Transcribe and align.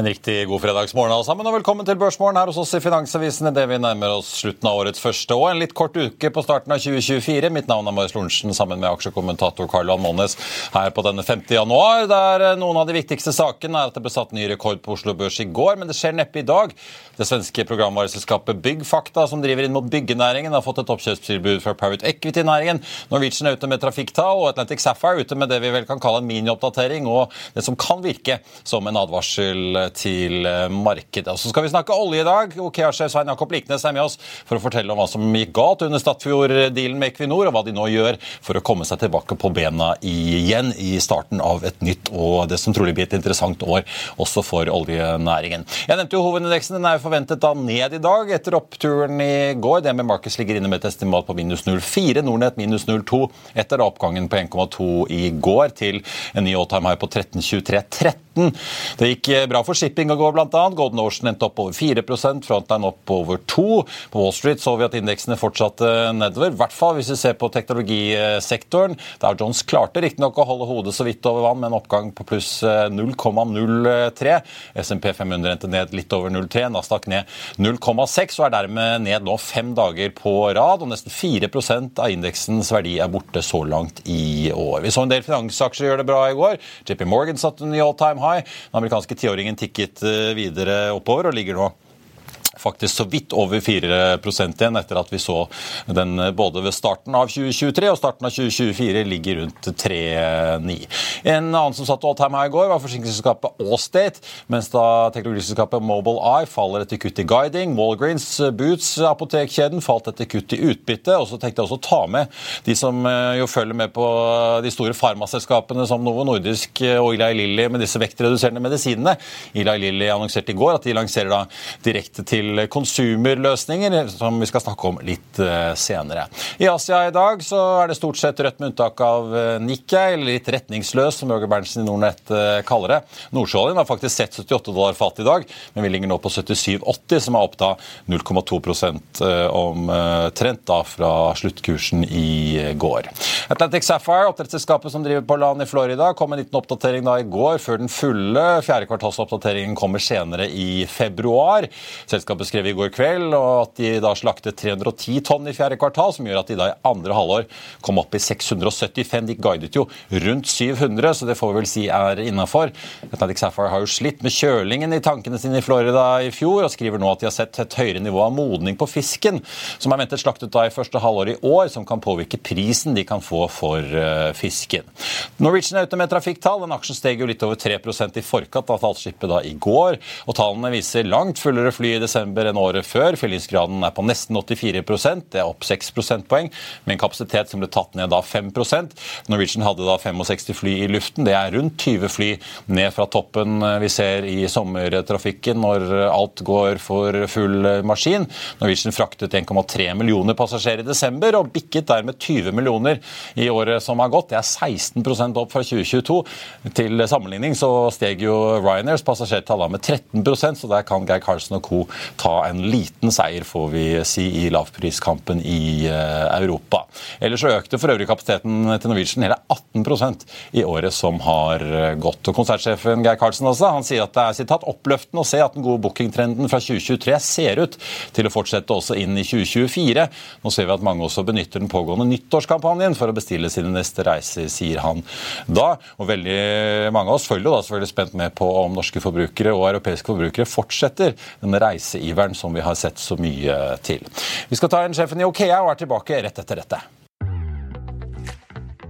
En 0.00 0.06
riktig 0.06 0.46
god 0.48 0.62
fredagsmorgen 0.62 1.12
alle 1.12 1.24
sammen, 1.26 1.44
og 1.44 1.58
velkommen 1.58 1.84
til 1.84 1.98
Børsmorgen 2.00 2.38
her 2.38 2.48
hos 2.48 2.56
oss 2.62 2.70
i 2.72 2.78
Finansavisen 2.80 3.50
idet 3.50 3.66
vi 3.68 3.76
nærmer 3.76 4.14
oss 4.14 4.30
slutten 4.38 4.64
av 4.70 4.78
årets 4.80 5.02
første 5.02 5.36
og 5.36 5.50
en 5.50 5.58
litt 5.60 5.74
kort 5.76 5.98
uke 5.98 6.30
på 6.32 6.44
starten 6.46 6.72
av 6.72 6.80
2024. 6.80 7.50
Mitt 7.52 7.68
navn 7.68 7.90
er 7.90 7.92
Marius 7.92 8.14
Lorentzen 8.16 8.56
sammen 8.56 8.80
med 8.80 8.88
aksjekommentator 8.88 9.68
Karl 9.68 9.92
Johan 9.92 10.00
Månes 10.00 10.38
her 10.72 10.88
på 10.96 11.04
denne 11.04 11.20
5. 11.26 11.42
januar, 11.52 12.06
der 12.08 12.44
noen 12.56 12.80
av 12.80 12.88
de 12.88 12.96
viktigste 12.96 13.34
sakene 13.36 13.76
er 13.76 13.90
at 13.90 13.98
det 13.98 14.04
ble 14.06 14.14
satt 14.14 14.32
ny 14.32 14.46
rekord 14.48 14.80
på 14.80 14.94
Oslo 14.96 15.12
Børs 15.18 15.36
i 15.44 15.48
går, 15.60 15.76
men 15.76 15.92
det 15.92 15.98
skjer 15.98 16.16
neppe 16.16 16.40
i 16.40 16.46
dag. 16.48 16.72
Det 17.20 17.28
svenske 17.28 17.66
programvareselskapet 17.68 18.64
Byggfakta, 18.64 19.26
som 19.28 19.44
driver 19.44 19.68
inn 19.68 19.76
mot 19.76 19.92
byggenæringen, 19.92 20.56
har 20.56 20.64
fått 20.64 20.80
et 20.80 20.94
oppkjøpstilbud 20.96 21.60
fra 21.60 21.76
Private 21.76 22.08
Equity-næringen. 22.08 22.80
Norwegian 23.12 23.50
er 23.50 23.60
ute 23.60 23.68
med 23.68 23.84
trafikktall, 23.84 24.46
og 24.46 24.54
Atlantic 24.54 24.80
Sapphire 24.80 25.20
er 25.20 25.28
ute 25.28 25.36
med 25.36 25.52
det 25.52 25.60
vi 25.60 25.76
vel 25.76 25.84
kan 25.84 26.00
kalle 26.00 26.24
en 26.24 26.32
minioppdatering, 26.32 27.04
og 27.04 27.36
det 27.52 27.68
som 27.68 27.76
kan 27.76 28.00
virke 28.00 28.40
som 28.64 28.88
en 28.88 29.02
advarsel 29.04 29.89
til 29.94 30.46
markedet. 30.72 31.30
Og 31.32 31.40
så 31.40 31.52
skal 31.52 31.66
vi 31.66 31.72
snakke 31.72 31.96
olje 31.96 32.22
i 32.22 32.26
dag. 32.26 32.56
OKEA-sjef 32.60 33.12
Svein 33.12 33.30
Jakob 33.32 33.52
Liknes 33.54 33.84
er 33.84 33.96
med 33.96 34.04
oss 34.04 34.18
for 34.20 34.58
å 34.58 34.62
fortelle 34.62 34.92
om 34.92 35.00
hva 35.00 35.08
som 35.10 35.24
gikk 35.36 35.52
galt 35.56 35.84
under 35.86 36.02
Statfjord-dealen 36.02 36.98
med 37.00 37.12
Equinor, 37.12 37.48
og 37.48 37.54
hva 37.56 37.64
de 37.66 37.74
nå 37.76 37.86
gjør 37.90 38.18
for 38.44 38.58
å 38.58 38.64
komme 38.64 38.86
seg 38.88 39.02
tilbake 39.02 39.36
på 39.40 39.52
bena 39.54 39.92
igjen 40.06 40.72
i 40.78 40.94
starten 41.02 41.42
av 41.44 41.64
et 41.66 41.80
nytt 41.84 42.10
og 42.12 42.48
det 42.50 42.58
som 42.60 42.74
trolig 42.76 42.94
blir 42.96 43.08
et 43.08 43.16
interessant 43.16 43.60
år 43.66 43.84
også 44.20 44.44
for 44.46 44.70
oljenæringen. 44.72 45.66
Jeg 45.88 45.96
nevnte 45.98 46.16
jo 46.16 46.24
hovedindeksen. 46.26 46.78
Den 46.78 46.88
er 46.90 47.02
forventet 47.02 47.42
da 47.42 47.52
ned 47.56 47.96
i 47.96 48.02
dag 48.02 48.30
etter 48.34 48.56
oppturen 48.58 49.20
i 49.24 49.54
går. 49.60 49.82
DNB 49.84 50.04
Markets 50.06 50.38
ligger 50.40 50.60
inne 50.60 50.70
med 50.70 50.82
et 50.82 50.90
estimat 50.90 51.26
på 51.26 51.36
minus 51.38 51.66
0,4. 51.66 52.24
Nordnett 52.26 52.58
minus 52.60 52.86
0,2 52.88 53.22
etter 53.58 53.84
oppgangen 53.84 54.28
på 54.30 54.40
1,2 54.42 54.90
i 55.14 55.30
går 55.34 55.74
til 55.80 56.00
en 56.34 56.46
ny 56.46 56.54
all 56.56 56.68
time 56.70 56.90
high 56.90 57.00
på 57.00 57.10
13,23,13. 57.10 58.52
Det 59.00 59.10
gikk 59.10 59.30
bra 59.50 59.62
for 59.66 59.69
shipping 59.76 60.12
og 60.12 60.20
går 60.22 60.36
bl.a. 60.36 60.64
Golden 60.76 61.02
Ocean 61.02 61.30
endte 61.30 61.46
opp 61.48 61.60
over 61.62 61.76
4% 61.76 62.46
Frontline 62.46 62.88
opp 62.88 63.12
over 63.14 63.40
2 63.50 63.64
På 64.12 64.22
Wall 64.22 64.34
Street 64.36 64.62
så 64.62 64.76
vi 64.78 64.86
at 64.86 64.96
indeksene 64.98 65.38
fortsatte 65.40 65.88
nedover, 66.16 66.52
i 66.52 66.60
hvert 66.60 66.74
fall 66.74 66.96
hvis 66.98 67.10
vi 67.12 67.18
ser 67.20 67.36
på 67.38 67.50
teknologisektoren. 67.52 68.96
Der 69.22 69.38
Jones 69.38 69.62
klarte 69.68 70.02
riktignok 70.04 70.38
å 70.40 70.46
holde 70.48 70.68
hodet 70.68 70.94
så 70.96 71.06
vidt 71.06 71.26
over 71.28 71.46
vann 71.48 71.60
med 71.60 71.70
en 71.70 71.78
oppgang 71.78 72.10
på 72.16 72.26
pluss 72.28 72.50
0,03. 72.64 74.36
SMP 74.80 75.10
500 75.16 75.54
endte 75.54 75.70
ned 75.70 75.94
litt 75.96 76.12
over 76.16 76.32
0,3, 76.32 76.66
Nasdaq 76.74 77.08
ned 77.10 77.28
0,6 77.60 78.38
og 78.40 78.46
er 78.46 78.54
dermed 78.54 79.06
ned 79.06 79.26
nå 79.26 79.36
fem 79.40 79.72
dager 79.76 80.12
på 80.16 80.34
rad. 80.56 80.84
og 80.84 80.90
Nesten 80.90 81.12
4% 81.14 82.00
av 82.02 82.12
indeksens 82.12 82.72
verdi 82.74 82.96
er 83.00 83.10
borte 83.12 83.42
så 83.44 83.62
langt 83.68 84.02
i 84.10 84.50
år. 84.54 84.80
Vi 84.84 84.94
så 84.94 85.04
en 85.04 85.12
del 85.12 85.24
finansaksjer 85.26 85.90
gjøre 85.90 86.02
det 86.02 86.08
bra 86.10 86.22
i 86.30 86.36
går. 86.38 86.58
JP 86.88 87.06
Morgan 87.10 87.40
satte 87.40 87.68
ny 87.68 87.80
all 87.84 87.96
time 87.98 88.22
high. 88.22 88.44
Den 88.70 88.80
amerikanske 88.82 89.16
tiåringen 89.18 89.58
tikket 89.60 90.02
videre 90.38 90.82
oppover 90.96 91.30
og 91.30 91.36
ligger 91.36 91.58
nå 91.58 91.70
faktisk 92.60 93.00
så 93.00 93.06
vidt 93.10 93.34
over 93.36 93.60
4 93.64 94.00
igjen 94.20 94.78
etter 94.78 94.98
at 95.00 95.10
vi 95.12 95.18
så 95.20 95.44
den 95.86 96.18
både 96.36 96.62
ved 96.64 96.74
starten 96.74 97.14
av 97.16 97.30
2023 97.30 97.90
og 97.90 97.98
starten 97.98 98.28
av 98.28 98.34
2024 98.34 99.04
ligger 99.08 99.40
rundt 99.42 99.70
3,9. 99.80 100.76
En 101.24 101.50
annen 101.50 101.76
som 101.76 101.88
satt 101.88 102.04
all 102.04 102.16
time 102.18 102.38
high 102.38 102.50
i 102.50 102.54
går, 102.54 102.68
var 102.70 102.82
forsikringsselskapet 102.82 103.60
Allstate, 103.60 104.22
mens 104.52 104.70
da 104.72 104.84
teknologiselskapet 105.14 105.84
Mobile 105.84 106.20
Eye 106.32 106.48
faller 106.50 106.84
etter 106.84 107.00
kutt 107.00 107.20
i 107.22 107.26
guiding. 107.28 107.76
Walgreens, 107.78 108.26
Boots, 108.56 108.92
apotekkjeden 109.06 109.84
falt 109.84 110.10
etter 110.10 110.28
kutt 110.30 110.54
i 110.56 110.60
utbytte. 110.72 111.16
Og 111.16 111.28
så 111.30 111.38
tenkte 111.40 111.62
jeg 111.62 111.68
også 111.68 111.80
å 111.80 111.84
ta 111.86 112.00
med 112.10 112.40
de 112.66 112.76
som 112.78 113.04
jo 113.38 113.48
følger 113.50 113.78
med 113.82 113.94
på 113.94 114.06
de 114.64 114.72
store 114.74 114.96
farmaselskapene 114.96 115.86
som 115.88 116.04
Novo 116.04 116.24
Nordisk 116.28 116.82
og 116.98 117.12
Eli 117.14 117.30
Lilly 117.42 117.68
med 117.70 117.84
disse 117.84 118.00
vektreduserende 118.02 118.62
medisinene. 118.64 119.16
Eli 119.54 119.76
Lilly 119.86 120.10
annonserte 120.12 120.54
i 120.54 120.58
går 120.58 120.78
at 120.78 120.88
de 120.88 120.96
lanserer 120.96 121.32
da 121.32 121.44
direkte 121.84 122.24
til 122.26 122.49
konsumerløsninger, 122.72 124.08
som 124.12 124.40
vi 124.40 124.48
skal 124.50 124.64
snakke 124.64 124.90
om 124.90 124.98
litt 125.06 125.40
senere. 125.78 126.26
I 126.58 126.68
Asia 126.70 127.02
i 127.08 127.14
dag 127.14 127.42
så 127.44 127.58
er 127.82 127.90
det 127.90 127.98
stort 127.98 128.18
sett 128.20 128.40
rødt 128.42 128.58
med 128.60 128.72
unntak 128.72 129.00
av 129.04 129.30
Nikkei, 129.64 130.14
eller 130.14 130.32
litt 130.34 130.48
retningsløs, 130.50 131.20
som 131.20 131.30
Jørgen 131.32 131.50
Berntsen 131.52 131.82
i 131.82 131.86
Nordnett 131.88 132.32
kaller 132.68 132.96
det. 132.96 133.00
Nordsjøoljen 133.36 133.78
har 133.80 133.88
faktisk 133.88 134.14
sett 134.16 134.38
78 134.40 134.72
dollar 134.72 134.98
fatet 134.98 135.24
i 135.24 135.28
dag, 135.28 135.46
men 135.74 135.86
vi 135.86 135.92
ligger 135.94 136.10
nå 136.10 136.18
på 136.22 136.32
77,80, 136.32 137.24
som 137.26 137.38
er 137.38 137.46
opp 137.46 137.56
da 137.60 137.70
0,2% 138.10 139.22
omtrent 139.50 140.64
da 140.68 140.80
fra 140.86 141.12
sluttkursen 141.38 142.04
i 142.06 142.74
går. 142.80 143.08
Atlantic 143.52 143.86
Sapphire, 143.88 144.28
oppdrettsselskapet 144.30 144.92
som 144.92 145.04
driver 145.04 145.24
på 145.26 145.38
land 145.40 145.62
i 145.64 145.68
Florida, 145.70 146.12
kom 146.16 146.30
med 146.30 146.38
en 146.38 146.44
liten 146.44 146.58
oppdatering 146.60 147.06
da 147.06 147.18
i 147.20 147.26
går, 147.28 147.58
før 147.62 147.80
den 147.82 147.90
fulle 147.92 148.46
fjerdekvartalsoppdateringen 148.66 149.76
kommer 149.78 150.02
senere 150.02 150.46
i 150.48 150.86
februar. 150.90 151.66
Selskapet 152.10 152.39
beskrev 152.40 152.70
i 152.70 152.74
går 152.76 152.92
kveld 152.94 153.34
og 153.36 153.50
at 153.66 153.74
de 153.80 153.92
da 154.02 154.12
slaktet 154.18 154.58
310 154.60 155.20
tonn 155.28 155.48
i 155.50 155.54
fjerde 155.56 155.78
kvartal, 155.80 156.14
som 156.16 156.26
gjør 156.26 156.40
at 156.42 156.50
de 156.50 156.58
da 156.58 156.70
i 156.70 156.76
andre 156.88 157.16
halvår 157.16 157.46
kom 157.84 158.00
opp 158.00 158.16
i 158.16 158.22
675. 158.22 159.28
De 159.28 159.36
guidet 159.36 159.76
jo 159.76 159.86
rundt 160.24 160.48
700, 160.50 161.12
så 161.20 161.28
det 161.28 161.36
får 161.38 161.52
vi 161.52 161.58
vel 161.60 161.68
si 161.68 161.84
er 161.92 162.22
innafor. 162.24 162.72
Atlantic 163.10 163.42
Sapphire 163.42 163.72
har 163.72 163.84
jo 163.84 163.90
slitt 163.90 164.24
med 164.24 164.34
kjølingen 164.34 164.96
i 164.96 165.02
tankene 165.04 165.40
sine 165.40 165.60
i 165.60 165.64
Florida 165.64 166.06
i 166.24 166.32
fjor, 166.34 166.64
og 166.64 166.72
skriver 166.72 167.00
nå 167.00 167.12
at 167.12 167.22
de 167.22 167.28
har 167.28 167.36
sett 167.36 167.60
et 167.62 167.78
høyere 167.80 168.02
nivå 168.02 168.22
av 168.24 168.34
modning 168.36 168.78
på 168.80 168.88
fisken, 168.90 169.42
som 169.78 169.92
er 169.94 170.02
ventet 170.02 170.22
slaktet 170.22 170.52
da 170.54 170.66
i 170.66 170.74
første 170.74 171.02
halvår 171.02 171.34
i 171.34 171.38
år, 171.46 171.68
som 171.72 171.86
kan 171.88 172.02
påvirke 172.02 172.40
prisen 172.40 172.96
de 172.96 173.04
kan 173.08 173.22
få 173.24 173.46
for 173.52 173.84
fisken. 174.38 174.88
Norwegian 175.42 175.80
er 175.80 175.88
ute 175.88 175.98
med 176.00 176.10
trafikktall. 176.12 176.64
Den 176.64 176.76
aksjen 176.76 176.98
steg 176.98 177.20
jo 177.20 177.28
litt 177.28 177.42
over 177.46 177.58
3% 177.60 178.18
i 178.20 178.24
forkant 178.24 178.70
av 178.72 178.80
tallskipet 178.82 179.30
da 179.30 179.42
i 179.46 179.54
går, 179.60 180.00
og 180.26 180.36
tallene 180.38 180.72
viser 180.74 181.08
langt 181.08 181.40
fullere 181.42 181.72
fly 181.74 181.96
i 181.96 182.02
desember 182.02 182.19
enn 182.24 182.60
året 182.60 182.86
før. 182.86 183.16
Fyllingsgraden 183.20 183.84
er 183.86 183.94
på 183.94 184.04
nesten 184.06 184.36
84% 184.36 185.30
Det 185.32 185.40
er 185.42 185.48
opp 185.48 185.64
6 185.66 185.92
prosentpoeng, 185.96 186.50
med 186.84 186.94
en 186.94 187.02
kapasitet 187.02 187.50
som 187.50 187.62
ble 187.62 187.68
tatt 187.72 187.96
ned 187.98 188.10
da 188.12 188.20
5% 188.24 188.94
Norwegian 189.30 189.64
hadde 189.66 189.86
da 189.86 189.96
65 190.00 190.54
fly 190.56 190.76
i 190.84 190.88
luften. 190.90 191.26
Det 191.26 191.34
er 191.36 191.52
rundt 191.54 191.78
20 191.80 192.12
fly 192.12 192.30
ned 192.72 192.92
fra 192.94 193.06
toppen 193.10 193.60
vi 193.82 193.90
ser 193.92 194.26
i 194.28 194.44
sommertrafikken 194.50 195.60
når 195.60 195.86
alt 196.10 196.42
går 196.46 196.80
for 196.82 197.16
full 197.30 197.68
maskin. 197.86 198.26
Norwegian 198.60 198.94
fraktet 198.94 199.34
1,3 199.36 199.90
millioner 199.98 200.36
passasjerer 200.38 200.84
i 200.84 200.88
desember 200.88 201.38
og 201.38 201.52
bikket 201.54 201.88
dermed 201.90 202.18
20 202.20 202.54
millioner 202.56 203.00
i 203.34 203.48
året 203.52 203.82
som 203.84 204.00
har 204.02 204.12
gått. 204.12 204.30
Det 204.32 204.40
er 204.40 204.46
16% 204.46 205.40
opp 205.40 205.52
fra 205.54 205.64
2022. 205.66 206.20
Til 206.76 207.06
sammenligning 207.10 207.56
så 207.58 207.70
steg 207.94 208.24
jo 208.24 208.36
Ryanairs 208.60 209.04
passasjertall 209.06 209.66
med 209.70 209.84
13% 209.84 210.60
så 210.60 210.70
der 210.70 210.86
kan 210.86 211.06
Geir 211.08 211.22
Karlsen 211.24 211.58
og 211.58 211.64
co 211.66 211.82
ta 212.20 212.34
en 212.48 212.62
liten 212.70 213.12
seier, 213.14 213.44
får 213.46 213.68
vi 213.74 213.84
si, 214.08 214.26
i 214.42 214.50
lavpriskampen 214.52 215.42
i 215.44 215.86
Europa. 215.86 216.84
Ellers 217.20 217.44
så 217.44 217.52
økte 217.54 217.78
for 217.80 217.92
øvrig 217.92 218.08
kapasiteten 218.10 218.70
til 218.80 218.92
Norwegian 218.92 219.26
hele 219.26 219.38
18% 219.50 220.26
i 220.58 220.64
året 220.66 220.94
som 220.94 221.20
har 221.24 221.64
gått. 222.00 222.22
Og 222.30 222.36
Konsertsjefen 222.36 223.04
Geir 223.04 223.18
Karlsen 223.20 223.48
også, 223.50 223.70
han 223.74 223.86
sier 223.86 224.04
at 224.04 224.14
det 224.16 224.24
er 224.24 224.38
sitat, 224.40 224.66
oppløftende 224.70 225.24
å 225.24 225.28
se 225.28 225.40
at 225.42 225.56
den 225.56 225.64
gode 225.66 225.82
bookingtrenden 225.84 226.50
fra 226.50 226.60
2023 226.62 227.18
ser 227.24 227.62
ut 227.62 227.78
til 228.16 228.28
å 228.28 228.32
fortsette 228.32 228.74
også 228.74 228.96
inn 229.00 229.18
i 229.18 229.24
2024. 229.26 230.06
Nå 230.44 230.54
ser 230.54 230.68
vi 230.68 230.74
at 230.74 230.86
mange 230.86 231.06
også 231.06 231.24
benytter 231.26 231.62
den 231.62 231.70
pågående 231.72 232.08
nyttårskampanjen 232.10 232.96
for 232.98 233.10
å 233.10 233.16
bestille 233.16 233.50
sine 233.52 233.72
neste 233.74 234.04
reiser, 234.06 234.48
sier 234.52 234.82
han 234.84 235.02
da. 235.46 235.74
Og 235.98 236.08
veldig 236.10 236.40
mange 236.94 237.12
av 237.12 237.18
oss 237.18 237.28
følger 237.30 237.50
da 237.50 237.62
selvfølgelig 237.64 237.92
spent 237.92 238.16
med 238.18 238.34
på 238.38 238.48
om 238.62 238.76
norske 238.76 239.02
forbrukere 239.02 239.54
og 239.56 239.68
europeiske 239.70 240.12
forbrukere 240.12 240.48
fortsetter 240.48 241.16
denne 241.42 241.60
reiseiveren 242.00 242.34
som 242.34 242.54
vi 242.54 242.60
har 242.60 242.74
sett 242.74 242.98
så 242.98 243.16
mye 243.16 243.76
til. 243.82 244.00
Vi 244.48 244.56
skal 244.56 244.68
ta 244.68 244.84
en 244.84 244.94
sjefen 244.94 245.20
i 245.20 245.24
Okea 245.24 245.62
og 245.62 245.70
er 245.70 245.78
tilbake 245.84 246.22
rett 246.22 246.38
etter 246.38 246.56
dette. 246.56 246.80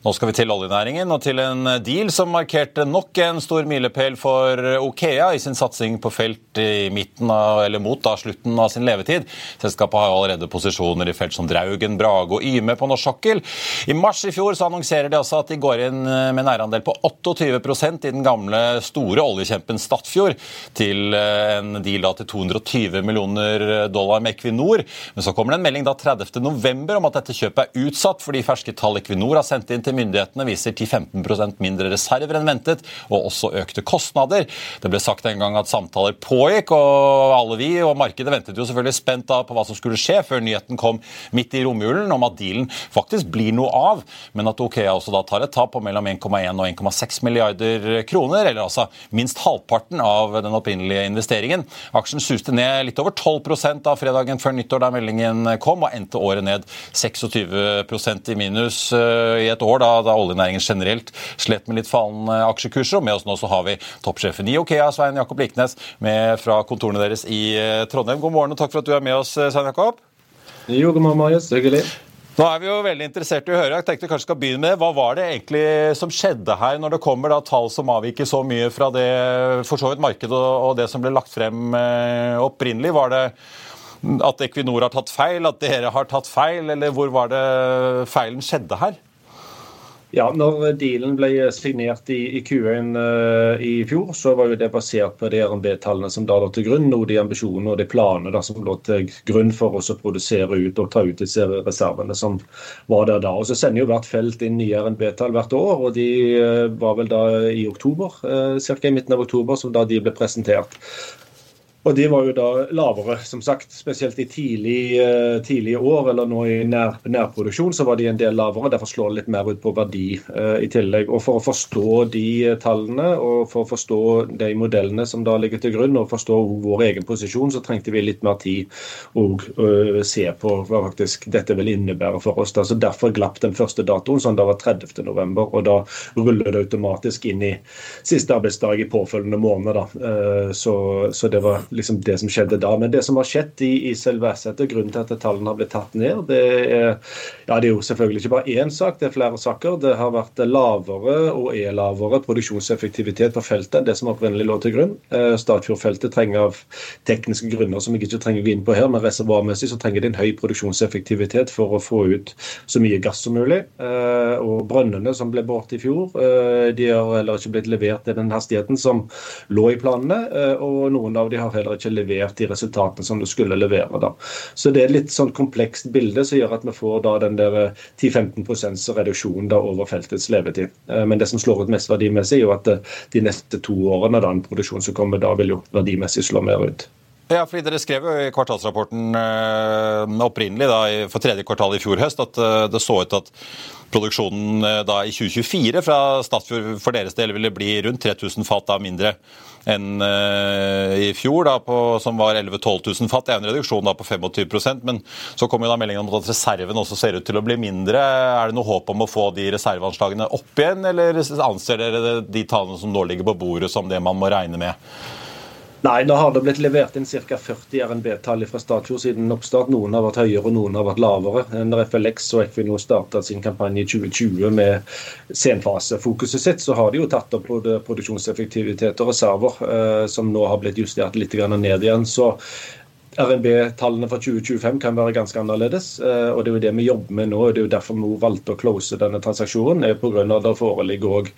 Nå 0.00 0.14
skal 0.16 0.30
vi 0.30 0.32
til 0.32 0.48
oljenæringen 0.48 1.12
og 1.12 1.18
til 1.20 1.36
en 1.44 1.68
deal 1.84 2.08
som 2.08 2.30
markerte 2.32 2.86
nok 2.88 3.18
en 3.20 3.36
stor 3.44 3.66
milepæl 3.68 4.14
for 4.16 4.56
Okea 4.80 5.26
i 5.36 5.40
sin 5.42 5.52
satsing 5.52 5.98
på 6.00 6.08
felt 6.08 6.56
i 6.56 6.86
midten 6.88 7.28
av, 7.28 7.66
eller 7.66 7.82
mot 7.84 8.00
da, 8.00 8.14
slutten 8.16 8.56
av 8.56 8.70
sin 8.72 8.86
levetid. 8.88 9.26
Selskapet 9.60 10.00
har 10.00 10.14
allerede 10.14 10.48
posisjoner 10.48 11.10
i 11.10 11.14
felt 11.18 11.36
som 11.36 11.44
Draugen, 11.50 11.98
Brage 12.00 12.38
og 12.38 12.46
Yme 12.48 12.78
på 12.80 12.88
norsk 12.88 13.10
sokkel. 13.10 13.42
I 13.92 13.96
mars 13.98 14.22
i 14.24 14.32
fjor 14.32 14.56
så 14.56 14.70
annonserer 14.70 15.12
de 15.12 15.18
også 15.18 15.42
at 15.42 15.52
de 15.52 15.58
går 15.60 15.84
inn 15.90 16.00
med 16.00 16.40
en 16.46 16.50
eierandel 16.54 16.80
på 16.86 16.96
28% 17.04 18.08
i 18.08 18.14
den 18.16 18.24
gamle, 18.24 18.62
store 18.80 19.20
oljekjempen 19.20 19.82
Statfjord, 19.84 20.40
til 20.80 21.12
en 21.12 21.82
deal 21.84 22.08
da 22.08 22.14
til 22.22 22.30
220 22.32 23.04
millioner 23.04 23.66
dollar 23.92 24.24
med 24.24 24.32
Equinor. 24.32 24.86
Men 25.12 25.28
så 25.28 25.36
kommer 25.36 25.52
det 25.52 25.60
en 25.60 25.68
melding 25.68 25.84
da 25.84 25.92
30.11 25.92 26.96
om 26.96 27.12
at 27.12 27.20
dette 27.20 27.36
kjøpet 27.36 27.68
er 27.68 27.86
utsatt 27.92 28.24
fordi 28.24 28.44
ferske 28.48 28.76
tall 28.80 28.96
Equinor 29.04 29.42
har 29.42 29.44
sendt 29.44 29.68
inn 29.76 29.84
til 29.84 29.89
til 29.90 29.98
myndighetene 29.98 30.46
viser 30.48 30.74
10-15% 30.74 31.60
mindre 31.62 31.90
reserver 31.92 32.38
enn 32.38 32.48
ventet, 32.48 32.84
og 33.10 33.30
også 33.30 33.52
økte 33.60 33.84
kostnader. 33.86 34.46
Det 34.80 34.90
ble 34.90 35.00
sagt 35.02 35.26
en 35.28 35.42
gang 35.42 35.58
at 35.58 35.70
samtaler 35.70 36.16
pågikk, 36.22 36.72
og 36.76 37.34
alle 37.36 37.58
vi 37.60 37.70
og 37.84 37.98
markedet 37.98 38.32
ventet 38.32 38.58
jo 38.58 38.66
selvfølgelig 38.68 38.96
spent 38.96 39.28
da 39.30 39.42
på 39.46 39.56
hva 39.56 39.64
som 39.66 39.78
skulle 39.78 39.98
skje, 40.00 40.20
før 40.26 40.42
nyheten 40.44 40.78
kom 40.80 41.00
midt 41.36 41.56
i 41.58 41.64
romjulen 41.66 42.10
om 42.14 42.26
at 42.26 42.38
dealen 42.38 42.68
faktisk 42.70 43.30
blir 43.34 43.54
noe 43.56 43.70
av, 43.74 44.04
men 44.36 44.50
at 44.50 44.62
Okea 44.62 44.94
også 44.94 45.14
da 45.14 45.24
tar 45.26 45.44
et 45.46 45.54
tap 45.54 45.72
på 45.74 45.82
mellom 45.84 46.08
1,1 46.10 46.60
og 46.60 46.66
1,6 46.68 47.20
milliarder 47.26 47.90
kroner, 48.08 48.46
eller 48.46 48.64
altså 48.66 48.86
minst 49.16 49.40
halvparten 49.42 50.02
av 50.04 50.38
den 50.44 50.54
opprinnelige 50.56 51.06
investeringen. 51.10 51.66
Aksjen 51.96 52.22
suste 52.22 52.54
ned 52.54 52.86
litt 52.88 53.02
over 53.02 53.14
12% 53.16 53.88
av 53.90 53.98
fredagen 54.00 54.40
før 54.42 54.56
nyttår 54.56 54.84
da 54.84 54.92
meldingen 54.94 55.54
kom, 55.62 55.86
og 55.86 55.96
endte 55.96 56.20
året 56.20 56.46
ned 56.46 56.66
26% 56.94 58.32
i 58.32 58.38
minus 58.38 58.80
eh, 58.96 59.46
i 59.46 59.50
et 59.50 59.62
år 59.64 59.79
da, 59.82 59.90
da 60.06 60.16
oljenæringen 60.18 60.62
generelt 60.62 61.12
slet 61.40 61.68
med 61.68 61.80
litt 61.80 61.90
fallende 61.90 62.40
aksjekurser. 62.50 63.00
Og 63.00 63.06
med 63.06 63.18
oss 63.18 63.26
nå 63.28 63.36
så 63.40 63.50
har 63.50 63.64
vi 63.68 63.78
toppsjefen 64.04 64.50
i 64.50 64.58
Okea, 64.60 64.90
Svein 64.94 65.18
Jakob 65.20 65.40
Liknes, 65.40 65.76
med 66.04 66.36
fra 66.42 66.60
kontorene 66.68 67.02
deres 67.02 67.26
i 67.28 67.42
eh, 67.58 67.86
Trondheim. 67.90 68.22
God 68.22 68.36
morgen 68.36 68.54
og 68.56 68.60
takk 68.60 68.74
for 68.74 68.84
at 68.84 68.88
du 68.88 68.94
er 68.96 69.04
med 69.04 69.18
oss, 69.20 69.36
eh, 69.40 69.50
Svein 69.52 69.68
Jakob. 69.72 70.00
Jo, 70.70 70.92
god 70.94 71.02
morgen, 71.02 71.20
Marius. 71.24 71.50
Hyggelig. 71.50 71.82
Nå 72.40 72.46
er 72.46 72.60
vi 72.62 72.68
jo 72.70 72.76
veldig 72.86 73.04
interessert 73.04 73.48
i 73.50 73.52
å 73.52 73.58
høre. 73.58 73.80
Jeg 73.80 73.84
tenkte 73.88 74.06
vi 74.06 74.10
kanskje 74.12 74.28
skal 74.28 74.38
begynne 74.40 74.62
med 74.62 74.78
Hva 74.80 74.92
var 74.96 75.18
det 75.18 75.26
egentlig 75.26 75.64
som 75.98 76.12
skjedde 76.14 76.54
her, 76.56 76.78
når 76.80 76.94
det 76.94 77.00
kommer 77.04 77.32
da 77.32 77.40
tall 77.44 77.66
som 77.72 77.90
avviker 77.92 78.28
så 78.28 78.40
mye 78.46 78.70
fra 78.72 78.88
det 78.94 79.08
for 79.68 79.80
så 79.80 79.90
vidt 79.90 80.00
markedet 80.00 80.38
og 80.38 80.78
det 80.78 80.86
som 80.88 81.02
ble 81.02 81.12
lagt 81.12 81.34
frem 81.34 81.74
eh, 81.76 82.38
opprinnelig? 82.40 82.94
Var 82.96 83.12
det 83.12 83.24
at 84.24 84.46
Equinor 84.46 84.86
har 84.86 84.94
tatt 84.94 85.12
feil, 85.12 85.44
at 85.50 85.60
dere 85.60 85.92
har 85.92 86.08
tatt 86.08 86.30
feil, 86.30 86.70
eller 86.72 86.94
hvor 86.96 87.12
var 87.12 87.28
det 87.34 87.44
feilen 88.08 88.40
skjedde 88.44 88.78
her? 88.80 88.96
Ja, 90.10 90.24
når 90.34 90.72
dealen 90.74 91.12
ble 91.14 91.28
signert 91.54 92.10
i, 92.10 92.18
i 92.34 92.40
Q1 92.42 92.96
uh, 92.96 93.02
eh, 93.54 93.60
i 93.62 93.74
fjor, 93.86 94.08
så 94.16 94.32
var 94.34 94.50
jo 94.50 94.56
det 94.58 94.72
basert 94.74 95.20
på 95.20 95.28
de 95.30 95.38
RNB-tallene 95.46 96.10
som 96.10 96.26
da 96.26 96.40
lå 96.42 96.48
til 96.54 96.66
grunn, 96.66 96.88
og 96.96 97.04
de 97.06 97.20
ambisjonene 97.20 97.70
og 97.70 97.78
de 97.78 97.86
planene 97.86 98.42
som 98.42 98.58
lå 98.66 98.74
til 98.88 99.06
grunn 99.30 99.54
for 99.54 99.78
oss 99.78 99.92
å 99.94 99.98
produsere 100.00 100.58
ut 100.58 100.82
og 100.82 100.90
ta 100.90 101.04
ut 101.06 101.22
disse 101.22 101.46
reservene 101.52 102.16
som 102.18 102.40
var 102.90 103.06
der 103.06 103.22
da. 103.22 103.36
Og 103.38 103.46
Så 103.46 103.54
sender 103.60 103.84
jo 103.84 103.90
hvert 103.92 104.08
felt 104.08 104.42
inn 104.42 104.58
nye 104.58 104.82
RNB-tall 104.82 105.30
hvert 105.36 105.54
år, 105.54 105.86
og 105.86 105.94
de 105.94 106.10
uh, 106.42 106.66
var 106.82 106.98
vel 106.98 107.14
da 107.14 107.24
i 107.46 107.68
oktober, 107.70 108.18
uh, 108.26 108.58
ca. 108.58 108.80
i 108.82 108.94
midten 108.98 109.14
av 109.14 109.22
oktober, 109.28 109.62
som 109.62 109.70
da 109.76 109.86
de 109.86 110.02
ble 110.02 110.16
presentert. 110.16 110.74
Og 111.82 111.94
de 111.96 112.04
var 112.12 112.26
jo 112.28 112.32
da 112.36 112.46
lavere, 112.76 113.16
som 113.24 113.40
sagt. 113.40 113.72
Spesielt 113.72 114.18
i 114.20 114.26
tidlig, 114.28 115.00
eh, 115.00 115.40
tidlig 115.40 115.78
år, 115.78 116.10
eller 116.10 116.26
nå 116.28 116.42
i 116.44 116.58
nær, 116.68 116.98
nærproduksjon, 117.08 117.72
så 117.72 117.86
var 117.88 117.96
de 117.96 118.06
en 118.10 118.18
del 118.20 118.36
lavere. 118.36 118.68
Derfor 118.74 118.90
slår 118.90 119.08
det 119.08 119.16
litt 119.16 119.30
mer 119.32 119.48
ut 119.48 119.62
på 119.62 119.72
verdi 119.72 120.20
uh, 120.36 120.58
i 120.60 120.68
tillegg. 120.68 121.08
Og 121.08 121.22
For 121.24 121.40
å 121.40 121.44
forstå 121.44 122.04
de 122.12 122.24
eh, 122.50 122.58
tallene 122.60 123.14
og 123.16 123.48
for 123.48 123.64
å 123.64 123.70
forstå 123.70 124.00
de 124.42 124.50
modellene 124.60 125.06
som 125.08 125.24
da 125.24 125.38
ligger 125.40 125.62
til 125.62 125.72
grunn, 125.72 125.96
og 125.96 126.10
forstå 126.10 126.36
vår 126.66 126.84
egen 126.90 127.06
posisjon, 127.08 127.54
så 127.54 127.64
trengte 127.64 127.94
vi 127.94 128.04
litt 128.04 128.20
mer 128.28 128.36
tid 128.42 128.68
og 129.16 129.46
uh, 129.56 130.02
se 130.04 130.28
på 130.36 130.54
hva 130.68 130.82
faktisk 130.90 131.30
dette 131.32 131.56
vil 131.56 131.72
innebære 131.72 132.20
for 132.20 132.36
oss. 132.44 132.52
Da. 132.52 132.66
Så 132.66 132.76
Derfor 132.76 133.16
glapp 133.16 133.40
den 133.40 133.56
første 133.56 133.86
datoen, 133.88 134.20
som 134.20 134.36
da 134.36 134.44
var 134.50 134.60
30.11. 134.60 135.32
Og 135.48 135.64
da 135.64 135.80
ruller 136.20 136.52
det 136.52 136.66
automatisk 136.66 137.24
inn 137.32 137.48
i 137.48 137.54
siste 138.04 138.36
arbeidsdag 138.36 138.84
i 138.84 138.90
påfølgende 138.92 139.40
måned. 139.40 139.80
Da. 139.80 139.88
Uh, 139.96 140.52
så, 140.52 140.76
så 141.16 141.32
det 141.32 141.40
var 141.40 141.69
liksom 141.70 142.00
det 142.04 142.18
som 142.20 142.30
skjedde 142.30 142.58
da. 142.60 142.72
Men 142.78 142.92
det 142.92 143.02
som 143.06 143.18
har 143.20 143.28
skjedd 143.28 143.62
i, 143.64 143.72
i 143.90 143.94
selve 143.98 144.30
assetet, 144.30 144.70
grunnen 144.70 144.92
til 144.94 145.02
at 145.04 145.22
tallene 145.22 145.52
har 145.52 145.58
blitt 145.58 145.72
tatt 145.74 145.94
ned, 145.98 146.24
det 146.30 146.40
er, 146.40 146.98
ja, 147.46 147.58
det 147.58 147.68
er 147.68 147.70
jo 147.72 147.84
selvfølgelig 147.84 148.22
ikke 148.24 148.32
bare 148.34 148.56
én 148.60 148.72
sak, 148.74 148.98
det 149.00 149.08
er 149.08 149.14
flere 149.14 149.40
saker. 149.40 149.78
Det 149.82 149.94
har 149.98 150.12
vært 150.14 150.42
lavere 150.46 151.16
og 151.32 151.54
er 151.56 151.74
lavere 151.76 152.22
produksjonseffektivitet 152.24 153.36
på 153.36 153.44
feltet 153.44 153.80
enn 153.80 153.88
det 153.88 153.96
som 153.98 154.10
opprinnelig 154.12 154.48
lå 154.48 154.58
til 154.62 154.74
grunn. 154.76 154.96
Eh, 155.14 155.34
Statfjordfeltet 155.40 156.14
trenger 156.14 156.48
av 156.48 156.60
tekniske 157.08 157.50
grunner 157.54 157.82
som 157.82 157.96
jeg 157.96 158.08
ikke 158.08 158.22
trenger 158.24 158.44
å 158.44 158.48
gå 158.48 158.54
inn 158.54 158.66
på 158.66 158.76
her, 158.76 158.90
men 158.90 159.04
reservoarmessig 159.04 159.70
så 159.72 159.78
trenger 159.80 160.04
det 160.04 160.12
en 160.12 160.20
høy 160.20 160.34
produksjonseffektivitet 160.40 161.52
for 161.54 161.76
å 161.76 161.82
få 161.82 162.04
ut 162.14 162.34
så 162.70 162.82
mye 162.82 163.00
gass 163.02 163.22
som 163.26 163.36
mulig. 163.38 163.62
Eh, 163.80 164.36
og 164.40 164.66
brønnene 164.70 165.14
som 165.16 165.32
ble 165.32 165.44
båret 165.46 165.76
i 165.76 165.82
fjor, 165.82 166.10
eh, 166.20 166.70
de 166.76 166.90
har 166.90 167.14
heller 167.20 167.40
ikke 167.40 167.54
blitt 167.56 167.70
levert 167.70 168.04
til 168.06 168.18
den 168.18 168.32
hastigheten 168.34 168.78
som 168.80 169.06
lå 169.52 169.70
i 169.72 169.78
planene, 169.80 170.20
og 170.60 170.90
noen 170.94 171.16
av 171.18 171.28
de 171.32 171.38
har 171.40 171.52
heller 171.60 171.78
ikke 171.78 171.92
levert 171.94 172.36
de 172.40 172.48
resultatene 172.50 173.06
som 173.06 173.20
du 173.20 173.26
skulle 173.28 173.58
levere. 173.58 174.00
da. 174.02 174.12
Så 174.54 174.72
det 174.74 174.82
er 174.82 174.90
et 174.90 174.96
litt 174.98 175.14
sånn 175.14 175.32
komplekst 175.36 175.90
bilde 175.94 176.24
som 176.26 176.40
gjør 176.40 176.56
at 176.58 176.66
vi 176.66 176.76
får 176.76 177.02
da 177.06 177.16
den 177.26 177.38
der 177.40 177.58
10-15 178.00 178.96
reduksjon 178.98 179.50
da 179.50 179.60
over 179.60 179.88
feltets 179.90 180.30
levetid. 180.32 180.72
Men 180.88 181.20
det 181.20 181.30
som 181.30 181.42
slår 181.42 181.64
ut 181.64 181.74
mest 181.74 181.90
verdimessig, 181.92 182.40
er 182.40 182.46
jo 182.46 182.54
at 182.56 182.70
de 183.12 183.24
neste 183.24 183.60
to 183.64 183.76
årene, 183.94 184.22
da 184.22 184.32
en 184.32 184.44
produksjon 184.44 184.84
som 184.84 184.96
kommer 184.96 185.22
da, 185.22 185.34
vil 185.38 185.56
jo 185.56 185.62
verdimessig 185.76 186.26
slå 186.26 186.42
mer 186.44 186.64
ut. 186.66 186.88
Ja, 187.30 187.44
fordi 187.46 187.62
Dere 187.62 187.78
skrev 187.78 188.06
jo 188.08 188.12
i 188.18 188.30
kvartalsrapporten 188.34 189.14
øh, 189.14 190.14
opprinnelig 190.24 190.66
da, 190.66 190.78
for 191.12 191.22
tredje 191.22 191.44
kvartal 191.46 191.76
i 191.76 191.78
fjor 191.78 192.00
høst 192.02 192.18
at 192.24 192.40
øh, 192.42 192.64
det 192.66 192.80
så 192.82 192.96
ut 193.04 193.14
at 193.14 193.30
produksjonen 193.94 194.64
øh, 194.66 194.80
da 194.88 194.96
i 195.06 195.12
2024 195.14 195.82
fra 195.86 195.98
Statfjord 196.26 196.80
for 196.82 196.96
deres 196.96 197.14
del 197.14 197.30
ville 197.36 197.52
bli 197.54 197.76
rundt 197.86 198.02
3000 198.02 198.48
fat 198.48 198.66
da 198.72 198.80
mindre 198.82 199.14
enn 199.68 200.00
i 200.00 201.10
fjor, 201.12 201.44
da, 201.44 201.58
på, 201.60 201.74
som 202.00 202.16
var 202.16 202.38
11 202.40 202.56
000-12 202.64 202.94
000 203.04 203.10
fat. 203.12 203.26
Det 203.26 203.34
er 203.34 203.42
en 203.42 203.48
reduksjon 203.50 203.84
da 203.84 203.92
på 203.92 204.06
25% 204.08 204.86
men 204.88 205.02
så 205.36 205.50
kom 205.52 205.62
jo 205.62 205.68
da 205.68 205.76
meldingen 205.78 206.00
om 206.00 206.16
at 206.16 206.30
reserven 206.32 206.80
også 206.80 206.96
ser 206.96 207.20
ut 207.20 207.26
til 207.28 207.36
å 207.36 207.44
bli 207.44 207.58
mindre. 207.60 208.00
Er 208.40 208.50
det 208.50 208.56
noe 208.56 208.66
håp 208.66 208.88
om 208.90 209.04
å 209.04 209.10
få 209.10 209.28
de 209.36 209.50
reserveanslagene 209.52 210.32
opp 210.32 210.64
igjen, 210.64 210.82
eller 210.88 211.20
anser 211.44 211.84
dere 211.84 212.18
de 212.24 212.46
tallene 212.48 212.80
som 212.80 212.90
nå 212.90 213.04
ligger 213.12 213.28
på 213.28 213.38
bordet 213.44 213.70
som 213.70 213.86
det 213.92 214.00
man 214.02 214.18
må 214.18 214.32
regne 214.32 214.58
med? 214.64 215.19
Nei, 215.82 216.04
nå 216.04 216.14
har 216.14 216.32
det 216.32 216.42
blitt 216.44 216.58
levert 216.60 216.96
inn 216.96 217.06
ca. 217.08 217.36
40 217.40 217.80
RNB-tall 217.86 218.44
fra 218.46 218.58
Statfjord 218.60 219.00
siden 219.00 219.32
oppstart. 219.32 219.70
Noen 219.72 219.94
har 219.96 220.04
vært 220.04 220.18
høyere 220.20 220.50
og 220.50 220.52
noen 220.52 220.74
har 220.76 220.84
vært 220.84 221.00
lavere. 221.00 221.44
Når 221.64 221.86
FLX 221.86 222.26
og 222.36 222.42
Equinor 222.42 222.82
starta 222.82 223.22
sin 223.24 223.40
kampanje 223.40 223.86
i 223.86 223.88
2020 223.88 224.52
med 224.58 224.92
senfasefokuset 225.32 226.44
sitt, 226.44 226.60
så 226.60 226.76
har 226.76 226.92
de 226.92 227.00
jo 227.00 227.08
tatt 227.08 227.32
opp 227.38 227.48
både 227.48 227.78
produksjonseffektivitet 227.86 229.00
og 229.00 229.08
reserver, 229.14 229.56
eh, 229.70 230.04
som 230.12 230.28
nå 230.34 230.44
har 230.52 230.60
blitt 230.60 230.82
justert 230.82 231.16
litt 231.16 231.38
ned 231.40 231.88
igjen. 231.88 232.04
Så 232.04 232.34
RNB-tallene 233.18 234.06
for 234.06 234.22
2025 234.22 234.78
kan 234.80 234.94
være 234.94 235.12
ganske 235.16 235.40
annerledes. 235.40 235.98
Eh, 235.98 236.30
og 236.30 236.44
Det 236.44 236.50
er 236.50 236.54
jo 236.54 236.62
det 236.62 236.74
vi 236.76 236.86
jobber 236.86 237.14
med 237.18 237.28
nå. 237.30 237.40
og 237.42 237.54
Det 237.54 237.60
er 237.60 237.66
jo 237.66 237.72
derfor 237.74 237.94
vi 237.98 238.10
valgte 238.22 238.54
å 238.54 238.60
close 238.60 238.96
denne 238.96 239.20
transaksjonen. 239.20 239.84
er 239.84 239.98
grunn 239.98 240.30
av 240.30 240.42
Det 240.42 240.54
foreligger 240.56 241.08
òg 241.08 241.30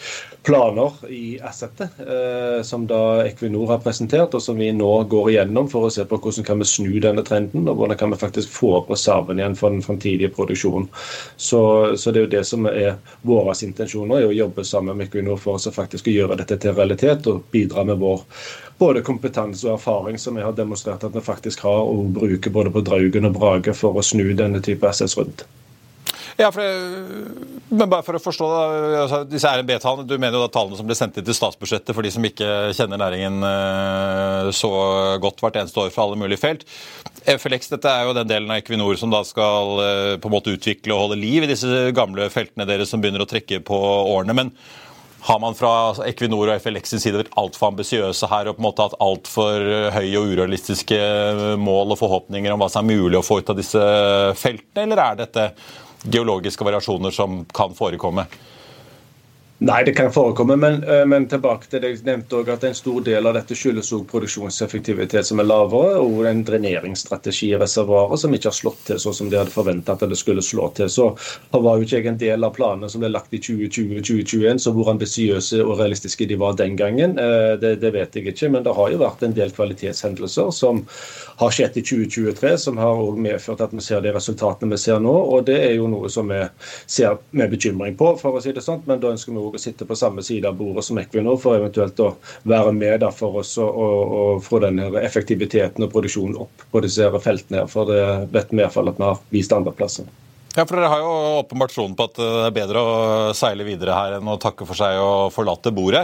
planer 0.45 0.93
i 1.09 1.39
assettet 1.41 2.01
eh, 2.01 2.63
som 2.63 2.87
da 2.87 3.25
Equinor 3.25 3.69
har 3.69 3.79
presentert, 3.79 4.35
og 4.35 4.43
som 4.43 4.57
vi 4.57 4.73
nå 4.73 5.05
går 5.05 5.31
igjennom 5.31 5.71
for 5.71 5.87
å 5.87 5.91
se 5.91 6.05
på 6.05 6.19
hvordan 6.19 6.45
kan 6.45 6.59
vi 6.59 6.65
snu 6.65 7.01
denne 7.01 7.25
trenden, 7.25 7.69
og 7.69 7.77
hvordan 7.77 7.99
kan 7.99 8.11
vi 8.11 8.21
faktisk 8.21 8.49
få 8.53 8.75
opp 8.83 8.91
reserven 8.91 9.39
igjen 9.41 9.57
for 9.57 9.71
den 9.71 9.83
framtidige 9.83 10.33
produksjonen. 10.35 10.89
Så, 11.37 11.97
så, 11.97 12.11
det 12.11 12.21
er 12.21 12.27
jo 12.27 12.35
det 12.37 12.45
som 12.45 12.67
er 12.67 12.99
våre 13.23 13.57
intensjoner, 13.63 14.21
er 14.21 14.29
å 14.29 14.37
jobbe 14.37 14.65
sammen 14.65 14.97
med 14.97 15.09
Equinor 15.09 15.41
for 15.41 15.57
å 15.57 15.73
faktisk 15.73 16.13
gjøre 16.13 16.37
dette 16.37 16.59
til 16.61 16.77
realitet 16.77 17.27
og 17.27 17.47
bidra 17.51 17.85
med 17.85 18.03
vår 18.03 18.27
både 18.83 19.07
kompetanse 19.07 19.69
og 19.69 19.77
erfaring 19.79 20.19
som 20.19 20.39
vi 20.39 20.45
har 20.45 20.55
demonstrert 20.59 21.05
at 21.07 21.15
vi 21.15 21.23
faktisk 21.25 21.63
har, 21.67 21.87
og 21.87 22.15
bruker 22.19 22.55
både 22.55 22.75
på 22.75 22.85
Draugen 22.87 23.29
og 23.31 23.39
Brage 23.39 23.75
for 23.79 23.99
å 23.99 24.07
snu 24.07 24.33
denne 24.39 24.63
type 24.65 24.89
SS 24.91 25.19
rundt. 25.21 25.47
Ja, 26.41 26.49
for 26.49 26.65
det, 26.65 26.71
men 27.69 27.91
bare 27.91 28.05
for 28.05 28.17
å 28.17 28.21
forstå 28.23 28.47
da, 28.49 28.61
altså, 29.03 29.19
disse 29.29 29.51
RNB-tallene, 29.53 30.09
Du 30.09 30.15
mener 30.17 30.39
jo 30.39 30.47
da 30.47 30.53
tallene 30.53 30.79
som 30.79 30.89
ble 30.89 30.97
sendt 30.97 31.19
inn 31.21 31.27
til 31.27 31.37
statsbudsjettet 31.37 31.93
for 31.93 32.05
de 32.05 32.13
som 32.15 32.25
ikke 32.25 32.49
kjenner 32.77 33.01
næringen 33.01 33.45
uh, 33.45 34.49
så 34.57 34.71
godt 35.23 35.45
hvert 35.45 35.61
eneste 35.61 35.85
år 35.85 35.93
fra 35.93 36.07
alle 36.07 36.19
mulige 36.21 36.41
felt. 36.41 36.65
FLX 37.29 37.75
dette 37.75 37.91
er 37.91 38.09
jo 38.09 38.17
den 38.17 38.31
delen 38.31 38.51
av 38.51 38.63
Equinor 38.63 38.97
som 39.01 39.13
da 39.13 39.21
skal 39.29 39.77
uh, 39.79 40.15
på 40.17 40.31
en 40.31 40.37
måte 40.37 40.57
utvikle 40.57 40.97
og 40.97 41.05
holde 41.05 41.21
liv 41.21 41.45
i 41.45 41.53
disse 41.53 41.91
gamle 41.97 42.31
feltene 42.33 42.69
deres 42.69 42.93
som 42.93 43.05
begynner 43.05 43.25
å 43.27 43.29
trekke 43.29 43.61
på 43.69 43.83
årene. 44.17 44.39
men 44.41 44.57
har 45.23 45.39
man 45.39 45.55
fra 45.55 45.73
Equinor 46.09 46.51
og 46.51 46.63
FLX 46.65 46.95
sin 46.95 47.03
side 47.03 47.21
vært 47.21 47.35
altfor 47.39 47.71
ambisiøse 47.71 48.27
her 48.27 48.49
og 48.51 48.57
på 48.57 48.63
en 48.63 48.67
måte 48.67 48.87
hatt 48.89 48.97
altfor 49.05 49.67
høye 49.95 50.19
og 50.19 50.33
urealistiske 50.33 50.99
mål 51.63 51.95
og 51.95 52.01
forhåpninger 52.01 52.51
om 52.51 52.63
hva 52.63 52.71
som 52.73 52.83
er 52.83 52.99
mulig 52.99 53.21
å 53.21 53.27
få 53.27 53.39
ut 53.39 53.53
av 53.53 53.61
disse 53.61 53.83
feltene, 54.41 54.89
eller 54.89 55.03
er 55.05 55.21
dette 55.23 55.47
geologiske 56.11 56.67
variasjoner 56.67 57.15
som 57.15 57.45
kan 57.55 57.77
forekomme? 57.79 58.27
Nei, 59.63 59.85
det 59.85 59.93
kan 59.95 60.13
forekomme, 60.13 60.57
men, 60.57 60.85
eh, 60.85 61.05
men 61.07 61.29
tilbake 61.31 61.69
til 61.71 61.83
det 61.85 61.91
jeg 61.93 62.01
nevnte 62.03 62.41
også, 62.41 62.55
at 62.57 62.65
en 62.67 62.75
stor 62.75 63.05
del 63.07 63.29
av 63.31 63.37
dette 63.37 63.55
skyldes 63.55 63.93
også 63.93 64.09
produksjonseffektivitet 64.11 65.29
som 65.29 65.39
er 65.39 65.47
lavere, 65.47 66.01
og 66.03 66.25
en 66.27 66.41
dreneringsstrategi 66.43 67.53
i 67.53 67.61
reservoaret 67.61 68.19
som 68.19 68.35
ikke 68.35 68.51
har 68.51 68.57
slått 68.57 68.81
til 68.89 68.99
sånn 68.99 69.15
som 69.21 69.31
de 69.31 69.39
hadde 69.39 69.55
forventa 69.55 69.95
at 69.95 70.03
det 70.11 70.19
skulle 70.19 70.43
slå 70.43 70.67
til. 70.75 70.91
Så 70.91 71.13
var 71.55 71.79
jo 71.79 71.87
ikke 71.87 72.01
jeg 72.01 72.11
en 72.11 72.19
del 72.19 72.49
av 72.49 72.57
planene 72.57 72.91
som 72.91 73.05
ble 73.05 73.13
lagt 73.13 73.37
i 73.39 73.39
2020-2021, 73.39 74.59
så 74.65 74.75
hvor 74.75 74.91
ambisiøse 74.91 75.63
og 75.63 75.79
realistiske 75.79 76.27
de 76.27 76.41
var 76.43 76.59
den 76.59 76.75
gangen, 76.81 77.15
eh, 77.23 77.55
det, 77.63 77.77
det, 77.85 77.95
vet 77.95 78.19
jeg 78.19 78.33
ikke. 78.35 78.51
Men 78.51 78.67
det 78.67 78.75
har 78.75 78.91
jo 78.91 78.99
vært 79.05 79.23
en 79.23 79.37
del 79.39 79.55
kvalitetshendelser 79.55 80.51
som 80.59 80.83
har 81.43 81.55
skjedd 81.55 81.77
i 81.77 81.83
2023, 81.83 82.53
som 82.59 82.79
har 82.79 82.95
også 82.95 83.23
medført 83.25 83.63
at 83.65 83.75
vi 83.75 83.83
ser 83.85 84.03
de 84.05 84.13
resultatene 84.15 84.73
vi 84.73 84.79
ser 84.81 85.03
nå. 85.03 85.13
Og 85.13 85.45
det 85.49 85.59
er 85.67 85.75
jo 85.77 85.89
noe 85.91 86.11
som 86.13 86.31
vi 86.31 86.41
ser 86.87 87.19
med 87.31 87.53
bekymring 87.53 87.97
på, 87.99 88.13
for 88.21 88.39
å 88.39 88.43
si 88.45 88.55
det 88.55 88.65
sånn. 88.65 88.83
Men 88.89 89.03
da 89.03 89.13
ønsker 89.13 89.35
vi 89.35 89.43
også 89.43 89.61
å 89.61 89.65
sitte 89.67 89.89
på 89.89 89.99
samme 89.99 90.25
side 90.27 90.49
av 90.49 90.59
bordet 90.61 90.87
som 90.87 91.01
Equinor 91.03 91.41
for 91.43 91.59
eventuelt 91.59 92.01
å 92.03 92.13
være 92.49 92.75
med 92.77 93.07
for 93.17 93.43
oss 93.43 93.57
å, 93.59 93.69
få 94.43 94.61
den 94.63 94.79
effektiviteten 95.03 95.85
og 95.85 95.93
produksjonen 95.95 96.39
opp 96.45 96.67
på 96.71 96.83
disse 96.85 97.09
feltene. 97.25 97.67
For 97.71 97.91
det 97.91 98.03
vet 98.35 98.53
vi 98.53 98.63
iallfall 98.63 98.93
at 98.93 99.01
vi 99.01 99.09
har 99.09 99.25
vist 99.35 99.57
andreplasser. 99.57 100.07
Ja, 100.53 100.67
for 100.69 100.77
Dere 100.77 100.89
har 100.93 101.01
jo 101.01 101.13
åpenbart 101.41 101.73
troen 101.73 101.95
på 101.97 102.05
at 102.05 102.19
det 102.19 102.29
er 102.45 102.53
bedre 102.53 102.81
å 102.85 102.97
seile 103.37 103.65
videre 103.65 103.95
her 103.97 104.19
enn 104.19 104.29
å 104.29 104.37
takke 104.41 104.67
for 104.69 104.77
seg 104.77 104.99
og 105.01 105.31
forlate 105.33 105.73
bordet. 105.73 106.03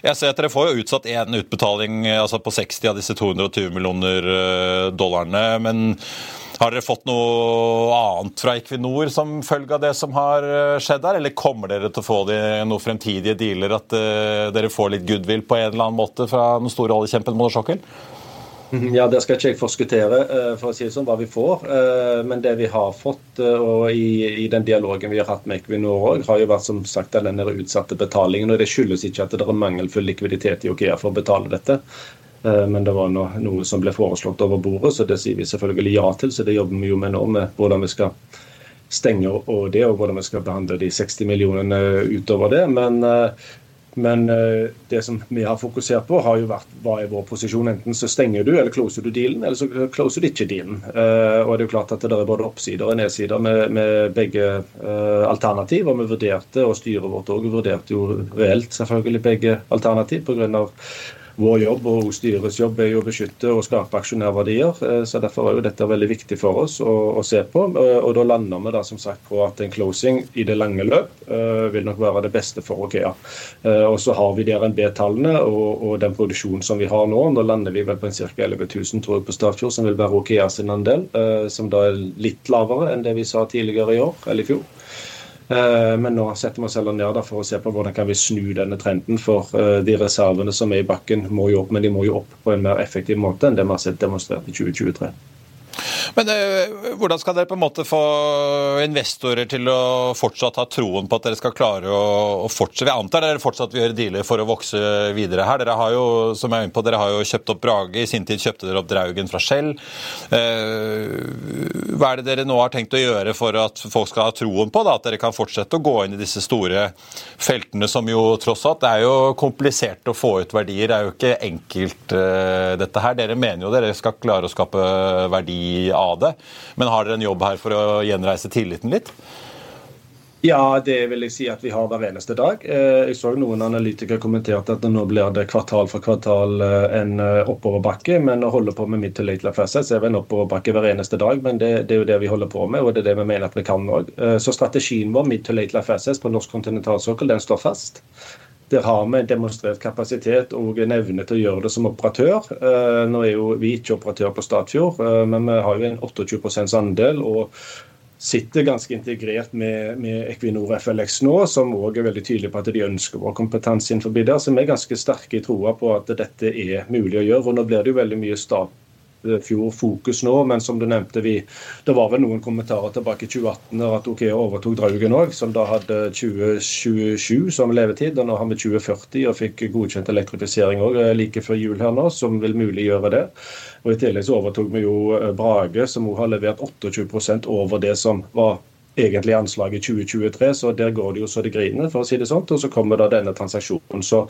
Jeg 0.00 0.16
ser 0.16 0.32
at 0.32 0.38
Dere 0.40 0.48
får 0.52 0.70
jo 0.70 0.80
utsatt 0.80 1.08
én 1.12 1.36
utbetaling 1.36 2.06
altså 2.14 2.40
på 2.40 2.52
60 2.56 2.94
av 2.94 2.96
disse 2.96 3.16
220 3.18 3.74
millioner 3.76 4.28
eh, 4.36 4.86
dollarene. 4.96 5.42
men 5.60 5.98
har 6.60 6.72
dere 6.72 6.84
fått 6.84 7.06
noe 7.08 7.96
annet 7.96 8.40
fra 8.44 8.52
Equinor 8.58 9.08
som 9.12 9.38
følge 9.44 9.76
av 9.76 9.84
det 9.84 9.92
som 9.96 10.12
har 10.16 10.44
eh, 10.44 10.78
skjedd 10.80 11.04
her, 11.04 11.20
eller 11.20 11.36
kommer 11.36 11.72
dere 11.72 11.88
til 11.92 12.00
å 12.00 12.04
få 12.04 12.22
noen 12.24 12.80
fremtidige 12.80 13.36
dealer, 13.36 13.76
at 13.76 13.96
dere 14.56 14.72
får 14.72 14.94
litt 14.94 15.06
goodwill 15.08 15.44
på 15.44 15.60
en 15.60 15.74
eller 15.74 15.90
annen 15.90 16.00
måte 16.00 16.28
fra 16.28 16.54
den 16.60 16.72
store 16.72 16.96
oljekjempen 16.96 17.36
Mona 17.36 17.52
Sokkel? 17.52 17.84
Mhm, 18.70 18.94
ja, 18.94 19.08
Det 19.08 19.20
skal 19.22 19.36
ikke 19.36 19.48
jeg 19.50 19.58
forskuttere, 19.58 20.20
eh, 20.20 20.52
for 20.60 20.70
å 20.70 20.74
si 20.76 20.84
det 20.84 20.92
sånn, 20.94 21.06
hva 21.08 21.18
vi 21.18 21.26
får. 21.26 21.64
Men 22.24 22.42
det 22.44 22.54
vi 22.60 22.68
har 22.70 22.92
fått, 22.94 23.40
og 23.40 23.90
i, 23.90 24.46
den 24.52 24.64
dialogen 24.64 25.10
vi 25.10 25.18
har 25.18 25.26
hatt 25.26 25.46
med 25.46 25.60
Equinor 25.60 26.06
òg, 26.12 26.24
har 26.26 26.38
jo 26.38 26.46
vært 26.46 26.68
som 26.68 26.84
sagt 26.84 27.12
denne 27.18 27.44
utsatte 27.50 27.98
betalingen. 27.98 28.50
og 28.50 28.58
Det 28.58 28.68
skyldes 28.70 29.04
ikke 29.04 29.24
at 29.26 29.36
det 29.36 29.42
er 29.42 29.52
mangelfull 29.52 30.06
likviditet 30.06 30.64
i 30.64 30.70
OKEA 30.70 30.96
for 30.98 31.10
å 31.10 31.18
betale 31.18 31.50
dette. 31.50 31.80
Eh, 32.42 32.66
men 32.66 32.84
det 32.84 32.92
var 32.92 33.10
noe 33.12 33.64
som 33.64 33.82
ble 33.82 33.92
foreslått 33.92 34.40
over 34.44 34.60
bordet, 34.62 34.94
så 34.96 35.06
det 35.08 35.18
sier 35.20 35.36
vi 35.36 35.48
selvfølgelig 35.48 35.96
ja 35.96 36.12
til. 36.20 36.32
Så 36.32 36.46
det 36.46 36.56
jobber 36.56 36.80
vi 36.80 36.92
jo 36.92 37.00
med 37.00 37.14
nå, 37.16 37.24
med 37.36 37.56
hvordan 37.58 37.84
vi 37.84 37.90
skal 37.92 38.14
stenge 38.90 39.30
og 39.30 39.68
det, 39.74 39.84
og 39.86 39.98
hvordan 40.00 40.18
vi 40.18 40.26
skal 40.26 40.42
behandle 40.46 40.78
de 40.80 40.88
60 40.90 41.28
millionene 41.28 41.80
utover 42.10 42.50
det. 42.50 42.64
Men, 42.72 43.02
eh, 43.04 43.50
men 44.02 44.26
eh, 44.32 44.70
det 44.90 45.02
som 45.06 45.20
vi 45.28 45.44
har 45.46 45.58
fokusert 45.60 46.08
på, 46.08 46.20
har 46.24 46.40
jo 46.40 46.48
vært 46.50 46.74
hva 46.84 46.96
er 47.02 47.10
vår 47.12 47.26
posisjon. 47.28 47.70
Enten 47.72 47.96
så 47.96 48.08
stenger 48.10 48.46
du 48.46 48.52
eller 48.56 48.72
closer 48.74 49.04
du 49.06 49.10
dealen, 49.14 49.44
eller 49.44 49.58
så 49.58 49.88
closer 49.92 50.24
du 50.24 50.30
ikke 50.30 50.48
dealen. 50.50 50.80
Og 50.80 51.52
det 51.54 51.62
er 51.62 51.66
jo 51.66 51.70
klart 51.72 51.94
at 51.94 52.04
det 52.04 52.16
er 52.16 52.28
både 52.28 52.46
oppsider 52.46 52.88
og 52.88 52.98
nedsider 52.98 53.42
med, 53.42 53.62
med 53.76 54.16
begge 54.16 54.48
alternativ. 54.80 55.88
Og 55.90 56.00
vi 56.00 56.08
vurderte, 56.10 56.64
og 56.66 56.76
styret 56.78 57.10
vårt 57.12 57.32
òg 57.32 57.48
vurderte 57.52 57.94
jo 57.94 58.06
reelt 58.36 58.74
selvfølgelig 58.76 59.24
begge 59.24 59.56
alternativ 59.70 60.26
pga 60.26 60.50
vår 61.40 61.62
jobb 61.62 61.86
og 61.88 62.10
styrets 62.14 62.58
jobb 62.60 62.80
er 62.82 62.90
jo 62.92 63.00
å 63.00 63.06
beskytte 63.06 63.50
og 63.54 63.62
skape 63.64 63.96
aksjonærverdier. 64.00 64.82
Eh, 64.86 65.02
så 65.08 65.20
Derfor 65.22 65.48
er 65.48 65.58
jo 65.58 65.64
dette 65.64 65.88
veldig 65.88 66.08
viktig 66.10 66.38
for 66.40 66.64
oss 66.64 66.78
å, 66.84 66.94
å 67.16 67.24
se 67.26 67.42
på. 67.52 67.64
Eh, 67.80 67.98
og 67.98 68.14
Da 68.18 68.24
lander 68.26 68.60
vi 68.64 68.74
da 68.74 68.82
som 68.86 69.00
sagt 69.00 69.24
på 69.28 69.40
at 69.46 69.60
en 69.64 69.72
closing 69.72 70.22
i 70.34 70.44
det 70.44 70.56
lange 70.58 70.84
løp 70.84 71.12
uh, 71.30 71.70
vil 71.72 71.86
nok 71.86 72.00
være 72.00 72.24
det 72.26 72.32
beste 72.34 72.62
for 72.64 72.84
Okea. 72.84 73.12
Og 73.88 73.96
Så 74.02 74.14
har 74.16 74.34
vi 74.36 74.44
DRNB-tallene 74.48 75.36
og, 75.40 75.82
og, 75.82 75.94
den 76.02 76.14
produksjonen 76.16 76.64
som 76.66 76.80
vi 76.80 76.88
har 76.90 77.06
nå. 77.08 77.22
Da 77.36 77.44
lander 77.46 77.74
vi 77.74 77.84
vel 77.86 77.98
på 78.00 78.08
en 78.08 78.16
ca. 78.16 78.28
11 78.36 78.68
000 78.74 79.04
tror 79.04 79.18
jeg, 79.18 79.26
på 79.28 79.36
Statfjord, 79.36 79.74
som 79.76 79.88
vil 79.88 79.98
være 79.98 80.20
Okea 80.20 80.48
sin 80.52 80.72
andel. 80.72 81.06
Som 81.52 81.70
da 81.72 81.86
er 81.88 82.00
litt 82.20 82.50
lavere 82.52 82.92
enn 82.92 83.04
det 83.06 83.14
vi 83.16 83.26
sa 83.28 83.46
tidligere 83.48 83.96
i 83.96 84.02
år, 84.02 84.16
eller 84.26 84.44
i 84.44 84.50
fjor. 84.52 84.64
Men 85.50 86.14
nå 86.14 86.28
setter 86.38 86.62
vi 86.62 86.68
oss 86.68 86.76
heller 86.78 86.94
ned 86.94 87.16
for 87.26 87.42
å 87.42 87.46
se 87.46 87.58
på 87.58 87.72
hvordan 87.74 87.94
kan 87.96 88.06
vi 88.06 88.14
snu 88.14 88.52
denne 88.54 88.76
trenden. 88.78 89.18
For 89.18 89.50
de 89.82 89.96
reservene 89.98 90.54
som 90.54 90.70
er 90.70 90.84
i 90.84 90.86
bakken 90.86 91.24
må 91.34 91.48
jo 91.50 91.64
opp, 91.64 91.72
men 91.74 91.82
de 91.82 91.90
må 91.90 92.04
jo 92.06 92.20
opp 92.20 92.36
på 92.44 92.54
en 92.54 92.62
mer 92.62 92.78
effektiv 92.84 93.18
måte 93.18 93.50
enn 93.50 93.58
det 93.58 93.66
vi 93.66 93.74
har 93.74 93.82
sett 93.82 93.98
demonstrert 93.98 94.46
i 94.46 94.54
2023. 94.54 95.10
Men 96.16 96.32
øh, 96.34 96.90
Hvordan 97.00 97.20
skal 97.22 97.36
dere 97.36 97.48
på 97.50 97.56
en 97.58 97.62
måte 97.62 97.86
få 97.88 98.00
investorer 98.84 99.48
til 99.50 99.68
å 99.70 100.12
fortsatt 100.18 100.58
ha 100.60 100.66
troen 100.70 101.08
på 101.08 101.18
at 101.18 101.28
dere 101.28 101.38
skal 101.38 101.54
klare 101.56 101.90
å, 101.90 102.02
å 102.44 102.48
fortsette? 102.52 102.88
Vi 102.90 102.94
antar 102.94 103.24
dere 103.26 103.42
fortsatt 103.42 103.74
vil 103.74 103.84
gjøre 103.84 103.96
dealer 103.96 104.26
for 104.26 104.42
å 104.42 104.48
vokse 104.48 104.80
videre 105.16 105.46
her. 105.48 105.62
Dere 105.62 105.78
har 105.78 105.94
jo 105.94 106.06
som 106.38 106.52
jeg 106.52 106.62
er 106.62 106.68
inne 106.68 106.74
på, 106.74 106.84
dere 106.86 107.00
har 107.00 107.12
jo 107.14 107.26
kjøpt 107.26 107.54
opp 107.54 107.62
Brage, 107.64 108.02
i 108.02 108.08
sin 108.08 108.26
tid 108.28 108.42
kjøpte 108.42 108.68
dere 108.68 108.80
opp 108.82 108.88
Draugen 108.90 109.30
fra 109.30 109.40
Shell. 109.42 109.72
Uh, 110.32 111.96
hva 111.96 112.12
er 112.12 112.20
det 112.20 112.26
dere 112.28 112.46
nå 112.48 112.56
har 112.60 112.72
tenkt 112.72 112.94
å 112.96 113.00
gjøre 113.00 113.34
for 113.36 113.56
at 113.60 113.80
folk 113.92 114.10
skal 114.10 114.28
ha 114.28 114.34
troen 114.36 114.72
på 114.72 114.84
da, 114.86 114.96
at 114.96 115.08
dere 115.08 115.20
kan 115.20 115.34
fortsette 115.36 115.78
å 115.78 115.84
gå 115.84 115.96
inn 116.04 116.16
i 116.16 116.20
disse 116.20 116.42
store 116.44 116.90
feltene, 117.40 117.88
som 117.90 118.08
jo 118.08 118.22
tross 118.40 118.64
alt 118.68 118.82
Det 118.84 118.90
er 118.90 119.04
jo 119.04 119.14
komplisert 119.38 120.08
å 120.08 120.16
få 120.16 120.32
ut 120.42 120.54
verdier. 120.56 120.90
Det 120.90 120.96
er 120.96 121.06
jo 121.06 121.14
ikke 121.14 121.34
enkelt 121.50 122.16
uh, 122.16 122.74
dette 122.80 123.04
her. 123.04 123.18
Dere 123.18 123.38
mener 123.38 123.66
jo 123.66 123.74
dere 123.74 123.92
skal 123.96 124.18
klare 124.20 124.48
å 124.48 124.52
skape 124.52 124.84
verdi 125.32 125.89
av 125.96 126.18
det. 126.22 126.34
Men 126.80 126.92
har 126.92 127.06
dere 127.06 127.18
en 127.20 127.28
jobb 127.28 127.46
her 127.46 127.60
for 127.60 127.76
å 127.76 127.84
gjenreise 128.06 128.52
tilliten 128.52 128.92
litt? 128.94 129.12
Ja, 130.42 130.80
det 130.84 131.06
vil 131.10 131.26
jeg 131.26 131.32
si 131.34 131.46
at 131.52 131.60
vi 131.60 131.68
har 131.70 131.88
hver 131.90 132.06
eneste 132.08 132.32
dag. 132.32 132.62
Eh, 132.64 133.10
jeg 133.10 133.16
så 133.18 133.34
noen 133.36 133.60
analytikere 133.60 134.16
kommenterte 134.22 134.72
at 134.72 134.86
nå 134.88 135.02
blir 135.10 135.28
det 135.36 135.44
kvartal 135.50 135.88
for 135.90 136.00
kvartal 136.00 136.64
eh, 136.64 136.94
en 136.96 137.20
eh, 137.20 137.50
oppoverbakke. 137.52 138.16
Men 138.24 138.46
å 138.46 138.52
holde 138.54 138.72
på 138.72 138.86
med 138.88 139.02
mid 139.02 139.14
to 139.18 139.26
late 139.26 139.44
life 139.44 139.60
assets 139.60 139.92
er 139.92 140.06
en 140.08 140.16
oppoverbakke 140.22 140.72
hver 140.72 140.88
eneste 140.94 141.20
dag. 141.20 141.44
Men 141.44 141.60
det, 141.60 141.70
det, 141.90 141.98
er 141.98 142.00
jo 142.00 142.08
det 142.08 142.20
vi 142.24 142.30
holder 142.32 142.48
på 142.56 142.64
med, 142.72 142.80
og 142.80 142.96
det 142.96 143.04
er 143.04 143.10
det 143.10 143.18
vi 143.20 143.28
mener 143.34 143.50
at 143.50 143.58
vi 143.58 143.66
kan 143.68 143.84
òg. 143.84 144.08
Så 144.40 144.56
strategien 144.56 145.12
vår 145.12 145.28
mid 145.28 145.44
to 145.44 145.52
late 145.52 145.76
life 145.76 146.16
på 146.22 146.32
norsk 146.32 146.56
kontinentalsokkel 146.56 147.28
den 147.28 147.44
står 147.44 147.60
fast. 147.60 148.00
Der 148.70 148.84
har 148.86 149.06
vi 149.10 149.22
demonstrert 149.26 149.80
kapasitet 149.82 150.52
og 150.54 150.78
en 150.78 150.94
evne 150.94 151.24
til 151.26 151.40
å 151.40 151.42
gjøre 151.44 151.66
det 151.66 151.72
som 151.74 151.88
operatør. 151.90 152.50
Eh, 152.54 153.04
nå 153.10 153.24
er 153.26 153.32
jo 153.32 153.52
vi 153.58 153.74
ikke 153.78 153.96
operatør 153.96 154.34
på 154.36 154.44
Statfjord, 154.46 155.00
eh, 155.02 155.22
men 155.26 155.48
vi 155.50 155.56
har 155.66 155.80
jo 155.80 155.88
en 155.88 156.02
28% 156.06 156.76
andel. 156.78 157.22
og 157.22 157.62
sitter 158.20 158.62
ganske 158.62 158.92
integrert 158.94 159.52
med, 159.56 159.98
med, 159.98 160.26
Equinor 160.28 160.74
FLX 160.76 161.22
nå, 161.24 161.38
som 161.48 161.72
òg 161.72 161.96
er 161.96 162.04
veldig 162.10 162.22
tydelig 162.26 162.50
på 162.52 162.60
at 162.60 162.68
de 162.68 162.82
ønsker 162.84 163.22
vår 163.22 163.32
kompetanse 163.38 163.94
innenfor 163.94 164.12
der. 164.12 164.36
Så 164.36 164.52
vi 164.52 164.60
er 164.60 164.68
ganske 164.68 164.98
sterke 165.00 165.38
i 165.38 165.44
troa 165.44 165.72
på 165.72 165.94
at 165.94 166.12
dette 166.18 166.52
er 166.52 166.90
mulig 166.92 167.16
å 167.16 167.24
gjøre. 167.24 167.46
og 167.48 167.56
Nå 167.56 167.64
blir 167.64 167.80
det 167.80 167.94
jo 167.94 167.96
veldig 167.96 168.20
mye 168.20 168.36
stat 168.36 168.74
fjor 169.44 169.70
fokus 169.74 170.22
nå, 170.22 170.34
men 170.48 170.60
som 170.60 170.78
du 170.78 170.86
nevnte, 170.88 171.20
vi, 171.20 171.36
det 171.84 171.94
var 171.96 172.10
vel 172.12 172.22
noen 172.24 172.40
kommentarer 172.44 172.92
tilbake 172.94 173.26
i 173.26 173.30
2018 173.30 173.80
når 173.80 173.96
at 173.98 174.08
OK 174.10 174.24
overtok 174.32 174.78
Draugen 174.80 175.16
òg, 175.16 175.34
som 175.36 175.52
da 175.54 175.66
hadde 175.68 175.98
2027 176.16 177.50
som 177.54 177.74
levetid. 177.74 178.18
og 178.18 178.30
Nå 178.30 178.38
har 178.40 178.48
vi 178.50 178.58
2040 178.64 179.28
og 179.30 179.38
fikk 179.38 179.66
godkjent 179.74 180.10
elektrifisering 180.12 180.82
òg 180.84 181.00
eh, 181.02 181.12
like 181.16 181.44
før 181.44 181.60
jul 181.60 181.80
her 181.82 181.94
nå, 181.96 182.08
som 182.14 182.40
vil 182.42 182.56
muliggjøre 182.56 183.12
det. 183.16 183.24
Og 183.84 183.94
I 183.94 184.00
tillegg 184.00 184.26
så 184.26 184.38
overtok 184.40 184.72
vi 184.72 184.84
jo 184.86 184.96
eh, 185.18 185.30
Brage, 185.36 185.86
som 185.90 186.08
òg 186.10 186.24
har 186.24 186.34
levert 186.34 186.64
28% 186.64 187.48
over 187.50 187.82
det 187.82 187.96
som 188.00 188.24
var 188.36 188.60
egentlig 188.96 189.34
anslaget 189.34 189.78
i 189.78 189.80
2023, 189.80 190.54
så 190.54 190.72
der 190.72 190.90
går 190.90 191.12
det 191.12 191.20
jo 191.20 191.26
så 191.26 191.42
det 191.42 191.52
griner, 191.54 191.88
for 191.90 192.02
å 192.02 192.08
si 192.08 192.18
det 192.18 192.28
sånn. 192.30 192.46
Og 192.48 192.60
så 192.60 192.70
kommer 192.72 193.00
da 193.00 193.08
denne 193.12 193.34
transaksjonen. 193.36 194.02
Så 194.02 194.24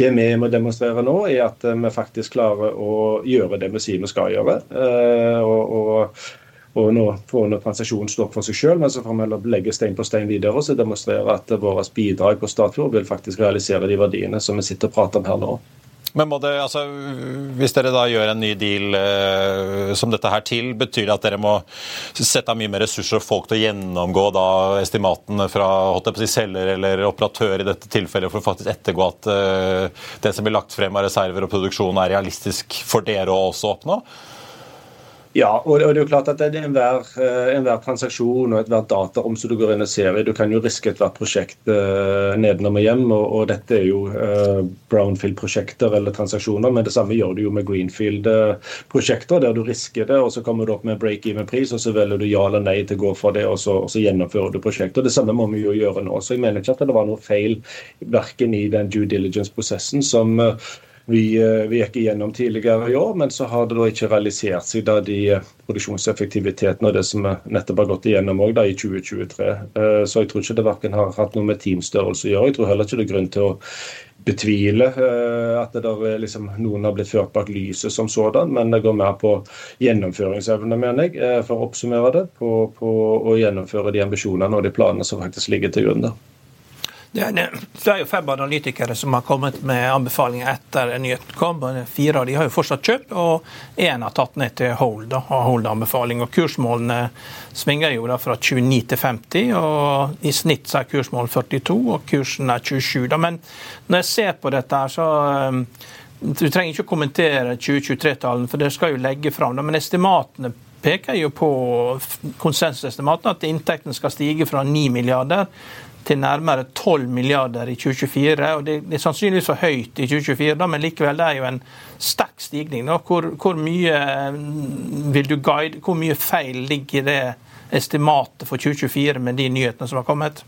det 0.00 0.12
vi 0.14 0.28
må 0.38 0.48
demonstrere 0.52 1.02
nå, 1.02 1.18
er 1.30 1.44
at 1.48 1.66
eh, 1.66 1.76
vi 1.76 1.92
faktisk 1.94 2.36
klarer 2.36 2.78
å 2.78 3.20
gjøre 3.26 3.60
det 3.62 3.72
vi 3.74 3.82
sier 3.82 4.00
vi 4.02 4.10
skal 4.10 4.32
gjøre. 4.34 4.58
Eh, 4.70 5.40
og, 5.42 5.76
og, 5.78 6.24
og 6.80 6.90
nå 6.94 7.06
får 7.30 7.48
nå 7.50 7.60
transaksjonen 7.62 8.10
stå 8.10 8.28
for 8.34 8.46
seg 8.46 8.58
selv, 8.58 8.82
men 8.82 8.92
så 8.92 9.04
får 9.04 9.14
vi 9.14 9.26
heller 9.26 9.48
legge 9.56 9.74
stein 9.74 9.98
på 9.98 10.06
stein 10.06 10.30
videre 10.30 10.54
og 10.54 10.66
så 10.66 10.78
demonstrere 10.78 11.38
at 11.38 11.54
vårt 11.62 11.94
bidrag 11.94 12.40
på 12.40 12.50
Statfjord 12.50 12.94
vil 12.96 13.08
faktisk 13.08 13.42
realisere 13.42 13.90
de 13.90 13.98
verdiene 14.00 14.42
som 14.42 14.58
vi 14.58 14.66
sitter 14.66 14.90
og 14.90 14.98
prater 14.98 15.22
om 15.22 15.30
her 15.30 15.42
nå. 15.42 15.56
Men 16.14 16.30
det, 16.38 16.50
altså, 16.62 16.84
Hvis 17.58 17.74
dere 17.74 17.90
da 17.94 18.04
gjør 18.06 18.30
en 18.30 18.42
ny 18.42 18.52
deal 18.58 18.94
eh, 18.94 19.94
som 19.98 20.12
dette 20.14 20.30
her 20.30 20.44
til, 20.46 20.70
betyr 20.78 21.08
det 21.08 21.16
at 21.16 21.24
dere 21.26 21.40
må 21.42 21.56
sette 22.14 22.52
av 22.52 22.58
mye 22.58 22.70
mer 22.70 22.84
ressurser 22.84 23.18
og 23.18 23.24
folk 23.24 23.48
til 23.50 23.58
å 23.58 23.62
gjennomgå 23.64 24.28
da 24.34 24.46
estimatene 24.82 25.48
fra 25.50 25.68
selger 26.30 26.74
eller 26.76 27.02
operatør 27.08 27.64
i 27.64 27.66
dette 27.66 27.90
tilfellet, 27.90 28.30
for 28.30 28.38
å 28.40 28.46
faktisk 28.46 28.70
ettergå 28.70 29.08
at 29.08 29.30
eh, 29.32 30.04
det 30.22 30.34
som 30.36 30.46
blir 30.46 30.54
lagt 30.54 30.76
frem 30.76 30.94
av 30.94 31.08
reserver 31.08 31.46
og 31.46 31.52
produksjon 31.52 31.98
er 32.04 32.14
realistisk 32.14 32.78
for 32.86 33.06
dere 33.06 33.34
å 33.34 33.50
også 33.50 33.74
oppnå? 33.74 33.98
Ja, 35.34 35.48
og 35.66 35.80
det 35.80 35.86
er 35.88 35.98
jo 35.98 36.06
klart 36.06 36.28
at 36.30 36.38
er 36.44 36.54
enhver, 36.60 37.00
eh, 37.18 37.56
enhver 37.56 37.80
transaksjon 37.82 38.52
og 38.54 38.60
ethvert 38.60 38.86
datarom 38.86 39.34
som 39.34 39.50
du 39.50 39.56
går 39.58 39.72
inn 39.74 39.82
og 39.82 39.88
ser 39.90 40.14
i. 40.14 40.22
Du 40.22 40.30
kan 40.32 40.52
jo 40.54 40.60
riske 40.62 40.92
ethvert 40.92 41.16
prosjekt 41.18 41.70
eh, 41.74 42.36
nedenom 42.38 42.78
og 42.78 42.84
hjem, 42.84 43.02
og, 43.08 43.24
og, 43.24 43.48
dette 43.50 43.80
er 43.80 43.88
jo 43.88 44.04
eh, 44.14 44.60
brownfield-prosjekter 44.94 45.96
eller 45.98 46.14
transaksjoner. 46.14 46.70
Men 46.70 46.86
det 46.86 46.94
samme 46.94 47.18
gjør 47.18 47.34
du 47.34 47.42
jo 47.48 47.52
med 47.56 47.66
greenfield-prosjekter, 47.66 49.42
der 49.42 49.58
du 49.58 49.64
risker 49.66 50.06
det, 50.06 50.20
og 50.22 50.30
så 50.36 50.44
kommer 50.46 50.70
du 50.70 50.76
opp 50.76 50.86
med 50.86 51.02
break-even-pris, 51.02 51.74
og 51.74 51.82
så 51.82 51.96
velger 51.98 52.22
du 52.22 52.28
ja 52.30 52.46
eller 52.46 52.62
nei 52.62 52.78
til 52.86 53.02
å 53.02 53.06
gå 53.08 53.12
for 53.18 53.34
det, 53.34 53.42
og 53.50 53.58
så, 53.58 53.80
og 53.82 53.90
så 53.90 54.06
gjennomfører 54.06 54.54
du 54.54 54.62
prosjektet. 54.62 55.02
Det 55.02 55.16
samme 55.18 55.34
må 55.34 55.50
vi 55.50 55.66
jo 55.66 55.74
gjøre 55.74 56.06
nå. 56.06 56.22
Så 56.22 56.38
jeg 56.38 56.46
mener 56.46 56.62
ikke 56.62 56.78
at 56.78 56.86
det 56.86 56.94
var 56.94 57.10
noe 57.10 57.18
feil 57.18 57.58
verken 58.14 58.54
i 58.54 58.68
den 58.70 58.86
due 58.86 59.10
diligence-prosessen 59.10 60.06
som 60.14 60.38
uh, 60.38 60.54
vi, 61.06 61.36
eh, 61.36 61.68
vi, 61.68 61.78
gikk 61.78 61.96
igjennom 61.96 62.32
tidligere 62.32 62.90
i 62.92 62.96
år, 62.96 63.14
men 63.14 63.30
så 63.30 63.44
har 63.44 63.66
det 63.66 63.76
da 63.76 63.88
ikke 63.90 64.08
realisert 64.08 64.64
seg 64.64 64.86
da 64.88 64.96
de 65.04 65.18
eh, 65.36 65.50
produksjonseffektiviteten 65.66 66.88
og 66.88 66.96
det 66.96 67.04
som 67.04 67.26
nettopp 67.26 67.82
har 67.82 67.90
gått 67.92 68.08
igjennom 68.08 68.40
også, 68.40 68.64
i 68.64 68.78
2023. 68.80 69.50
Eh, 69.52 70.00
så 70.08 70.24
jeg 70.24 70.32
tror 70.32 70.46
ikke 70.46 70.58
det 70.60 70.66
verken 70.70 70.96
har 70.96 71.12
hatt 71.18 71.36
noe 71.36 71.50
med 71.50 71.60
teamstørrelse 71.60 72.30
å 72.30 72.32
gjøre. 72.32 72.48
Jeg 72.48 72.58
tror 72.58 72.72
heller 72.72 72.88
ikke 72.88 73.00
det 73.02 73.06
er 73.06 73.12
grunn 73.12 73.30
til 73.36 73.48
å 73.50 73.54
betvile 74.24 74.86
at 75.60 75.74
det 75.76 75.82
der, 75.84 76.04
liksom, 76.22 76.46
noen 76.56 76.86
har 76.88 76.94
blitt 76.96 77.10
ført 77.10 77.34
bak 77.34 77.50
lyset 77.52 77.92
som 77.92 78.08
sådan, 78.08 78.54
men 78.56 78.70
det 78.72 78.80
går 78.80 78.96
mer 78.96 79.18
på 79.20 79.34
gjennomføringsevne, 79.84 80.78
mener 80.80 81.10
jeg, 81.10 81.42
for 81.44 81.58
å 81.60 81.66
oppsummere 81.68 82.12
det. 82.14 82.22
På, 82.38 82.54
på 82.78 82.94
å 83.20 83.36
gjennomføre 83.36 83.92
de 83.92 84.00
ambisjonene 84.06 84.56
og 84.56 84.64
de 84.64 84.72
planene 84.72 85.04
som 85.04 85.20
faktisk 85.20 85.52
ligger 85.52 85.74
til 85.74 85.90
grunn 85.90 86.06
der. 86.06 86.16
Det 87.14 87.22
er, 87.22 87.32
det 87.84 87.90
er 87.92 88.00
jo 88.00 88.06
fem 88.10 88.30
analytikere 88.32 88.94
som 88.98 89.14
har 89.14 89.20
kommet 89.22 89.60
med 89.62 89.84
anbefalinger 89.86 90.48
etter 90.50 90.96
nyheten 90.98 91.36
kom. 91.38 91.60
Fire 91.86 92.18
av 92.18 92.26
de 92.26 92.34
har 92.34 92.48
jo 92.48 92.50
fortsatt 92.50 92.82
kjøpt, 92.82 93.12
og 93.14 93.44
én 93.78 94.02
har 94.02 94.10
tatt 94.16 94.34
ned 94.42 94.56
til 94.58 94.74
hold. 94.80 95.04
Da, 95.12 95.20
hold-anbefaling. 95.28 96.24
Og 96.24 96.32
Kursmålene 96.34 97.12
svinger 97.54 97.94
jo 97.94 98.08
da 98.10 98.16
fra 98.18 98.34
29 98.34 98.80
til 98.90 99.02
50, 99.04 99.52
og 99.60 100.26
i 100.26 100.34
snitt 100.34 100.66
så 100.66 100.80
er 100.80 100.90
kursmålet 100.90 101.36
42, 101.36 101.78
og 101.94 102.10
kursen 102.10 102.50
er 102.50 102.66
27. 102.66 103.06
Da. 103.14 103.22
Men 103.28 103.38
når 103.86 104.02
jeg 104.02 104.10
ser 104.10 104.34
på 104.42 104.54
dette 104.56 104.82
her, 104.82 104.96
så 104.98 105.08
um, 105.54 105.64
Du 106.18 106.46
trenger 106.48 106.72
ikke 106.72 106.88
å 106.88 106.92
kommentere 106.96 107.54
2023-tallene, 107.60 108.50
for 108.50 108.58
det 108.58 108.74
skal 108.74 108.96
jo 108.96 109.02
legge 109.06 109.30
fram. 109.30 109.54
Men 109.62 109.78
estimatene 109.78 110.50
peker 110.82 111.14
jo 111.14 111.30
på 111.30 111.48
konsensusestimatene 112.42 113.38
at 113.38 113.44
inntektene 113.46 113.94
skal 113.94 114.10
stige 114.10 114.50
fra 114.50 114.66
9 114.66 114.88
milliarder 114.98 115.46
til 116.04 116.18
nærmere 116.18 116.64
12 116.74 117.08
milliarder 117.08 117.68
i 117.68 117.74
2024. 117.74 118.54
og 118.54 118.66
Det, 118.66 118.80
det 118.88 118.98
er 118.98 119.02
sannsynligvis 119.02 119.46
for 119.46 119.60
høyt 119.60 119.98
i 119.98 120.06
2024, 120.06 120.54
da, 120.60 120.66
men 120.66 120.82
likevel 120.84 121.20
det 121.20 121.28
er 121.28 121.38
jo 121.38 121.46
en 121.48 121.62
sterk 121.98 122.34
stigning. 122.38 122.90
Hvor, 123.06 123.30
hvor, 123.40 123.54
mye 123.56 124.00
mm, 124.34 125.14
vil 125.14 125.30
du 125.30 125.36
guide, 125.36 125.80
hvor 125.84 125.98
mye 125.98 126.14
feil 126.14 126.64
ligger 126.68 127.00
i 127.00 127.06
det 127.08 127.20
estimatet 127.74 128.48
for 128.48 128.56
2024 128.56 129.18
med 129.18 129.40
de 129.40 129.48
nyhetene 129.48 129.88
som 129.88 130.02
har 130.02 130.08
kommet? 130.08 130.44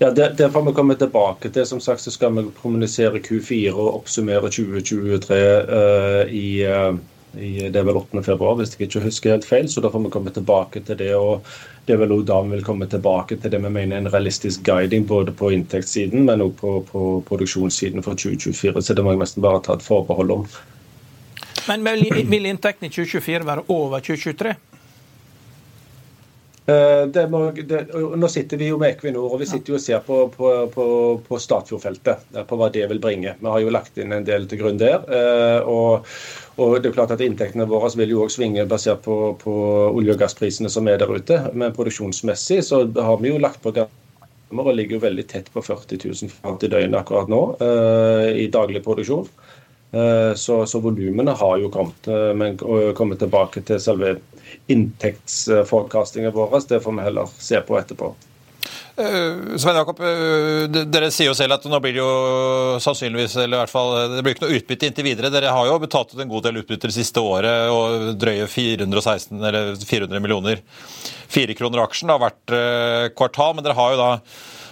Ja, 0.00 0.10
det, 0.10 0.34
det, 0.38 0.50
får 0.52 0.64
vi 0.64 0.72
komme 0.72 0.96
tilbake 0.96 1.50
til. 1.52 1.66
Som 1.66 1.80
sagt 1.80 2.00
så 2.00 2.10
skal 2.10 2.32
vi 2.36 2.48
kommunisere 2.62 3.20
Q4 3.20 3.72
og 3.72 4.00
oppsummere 4.00 4.48
2023 4.48 5.36
uh, 5.36 5.80
eh, 5.80 6.34
i 6.34 6.46
uh, 6.64 6.94
i, 7.38 7.68
det 7.70 7.78
er 7.78 7.86
vel 7.86 7.98
8. 8.00 8.22
februar, 8.26 8.56
hvis 8.58 8.74
jeg 8.74 8.88
ikke 8.88 9.04
husker 9.04 9.34
helt 9.34 9.46
feil. 9.46 9.68
Så 9.70 9.82
da 9.82 9.90
får 9.92 10.06
vi 10.06 10.12
komme 10.14 10.32
tilbake 10.34 10.82
til 10.86 10.98
det. 10.98 11.12
og 11.14 11.46
Det 11.90 11.96
er 11.96 12.04
vel 12.04 12.12
også 12.14 12.26
da 12.28 12.34
vi 12.46 12.50
vil 12.54 12.60
komme 12.62 12.86
tilbake 12.86 13.34
til 13.42 13.50
det 13.50 13.58
vi 13.58 13.70
mener 13.74 13.96
er 13.96 14.04
en 14.04 14.12
realistisk 14.12 14.60
guiding 14.62 15.08
både 15.10 15.32
på 15.34 15.48
inntektssiden, 15.50 16.22
men 16.22 16.44
også 16.44 16.58
på, 16.60 16.74
på 16.86 17.00
produksjonssiden 17.26 18.04
for 18.06 18.14
2024. 18.14 18.82
Så 18.86 18.94
det 18.94 19.02
må 19.02 19.10
jeg 19.10 19.18
nesten 19.24 19.42
bare 19.42 19.58
ta 19.66 19.74
et 19.74 19.82
forbehold 19.82 20.30
om. 20.30 20.44
Men 21.66 21.82
vil 22.30 22.46
inntekten 22.46 22.86
i 22.86 22.92
2024 22.94 23.48
være 23.48 23.64
over 23.74 24.06
2023? 24.06 24.54
Eh, 26.70 27.28
må, 27.30 27.40
det, 27.56 27.80
nå 27.94 28.28
sitter 28.30 28.60
vi 28.60 28.68
jo 28.70 28.78
med 28.80 28.94
Equinor 28.94 29.32
og 29.32 29.40
vi 29.40 29.48
sitter 29.48 29.72
jo 29.72 29.78
og 29.78 29.82
ser 29.82 30.02
på, 30.06 30.18
på, 30.34 30.50
på, 30.74 30.86
på 31.26 31.40
Statfjordfeltet. 31.40 32.26
Eh, 32.34 32.46
på 32.46 32.58
hva 32.60 32.70
det 32.72 32.86
vil 32.90 33.02
bringe. 33.02 33.34
Vi 33.40 33.52
har 33.54 33.62
jo 33.62 33.72
lagt 33.74 33.98
inn 34.00 34.14
en 34.16 34.26
del 34.26 34.46
til 34.50 34.60
grunn 34.62 34.80
der. 34.80 35.00
Eh, 35.06 35.68
og, 35.70 36.06
og 36.60 36.76
det 36.78 36.90
er 36.90 36.96
klart 36.98 37.14
at 37.16 37.24
Inntektene 37.24 37.68
våre 37.70 37.90
vil 37.98 38.14
jo 38.14 38.24
også 38.26 38.40
svinge 38.40 38.66
basert 38.70 39.02
på, 39.06 39.16
olje- 39.46 40.14
og 40.14 40.20
gassprisene 40.22 40.72
som 40.72 40.88
er 40.90 41.00
der 41.00 41.10
ute. 41.10 41.40
Men 41.54 41.74
produksjonsmessig 41.76 42.62
så 42.66 42.84
har 42.98 43.22
vi 43.22 43.32
jo 43.32 43.40
lagt 43.40 43.62
på 43.64 43.74
og 44.50 44.68
ligger 44.74 44.96
jo 44.96 45.04
veldig 45.04 45.22
tett 45.30 45.46
på 45.54 45.62
40 45.62 46.00
000 46.10 46.30
fat 46.34 46.64
i 46.66 46.68
døgnet 46.72 46.96
akkurat 46.98 47.28
nå 47.30 47.38
i 48.34 48.48
daglig 48.50 48.80
produksjon. 48.82 49.28
Så, 50.34 50.56
så 50.66 50.80
volumene 50.82 51.36
har 51.38 51.52
jo 51.62 51.70
kommet, 51.70 52.08
men 52.34 52.58
kommet 52.98 53.22
tilbake 53.22 53.62
til 53.68 53.78
selve 53.78 54.16
inntektsforecastingen 54.72 56.34
vår. 56.34 56.60
Det 56.68 56.80
får 56.80 56.98
vi 56.98 57.06
heller 57.10 57.38
se 57.38 57.60
på 57.60 57.78
etterpå. 57.78 58.14
Uh, 59.00 59.56
Svein 59.56 59.78
Jakob, 59.78 60.00
uh, 60.02 60.66
dere 60.68 61.08
sier 61.14 61.30
jo 61.30 61.36
selv 61.36 61.56
at 61.56 61.64
nå 61.70 61.78
blir 61.80 61.94
det 61.96 62.02
jo 62.02 62.76
sannsynligvis 62.82 63.36
eller 63.38 63.56
i 63.56 63.60
hvert 63.62 63.72
fall, 63.72 63.94
det 64.12 64.24
blir 64.26 64.34
ikke 64.34 64.44
noe 64.44 64.58
utbytte 64.58 64.88
inntil 64.90 65.06
videre. 65.06 65.30
Dere 65.32 65.54
har 65.54 65.68
jo 65.68 65.78
betalt 65.80 66.12
ut 66.12 66.20
en 66.20 66.30
god 66.30 66.48
del 66.48 66.60
utbytte 66.60 66.90
det 66.90 66.96
siste 66.96 67.22
året, 67.24 67.70
og 67.72 68.16
drøye 68.20 68.48
416 68.50 69.38
eller 69.38 69.72
400 69.78 70.22
millioner. 70.22 70.64
Fire 71.30 71.56
kroner 71.56 71.84
aksjen 71.84 72.12
har 72.12 72.20
vært 72.20 72.56
kvartal, 73.16 73.54
men 73.56 73.64
dere 73.64 73.78
har 73.78 73.94
jo 73.94 74.00
da 74.00 74.10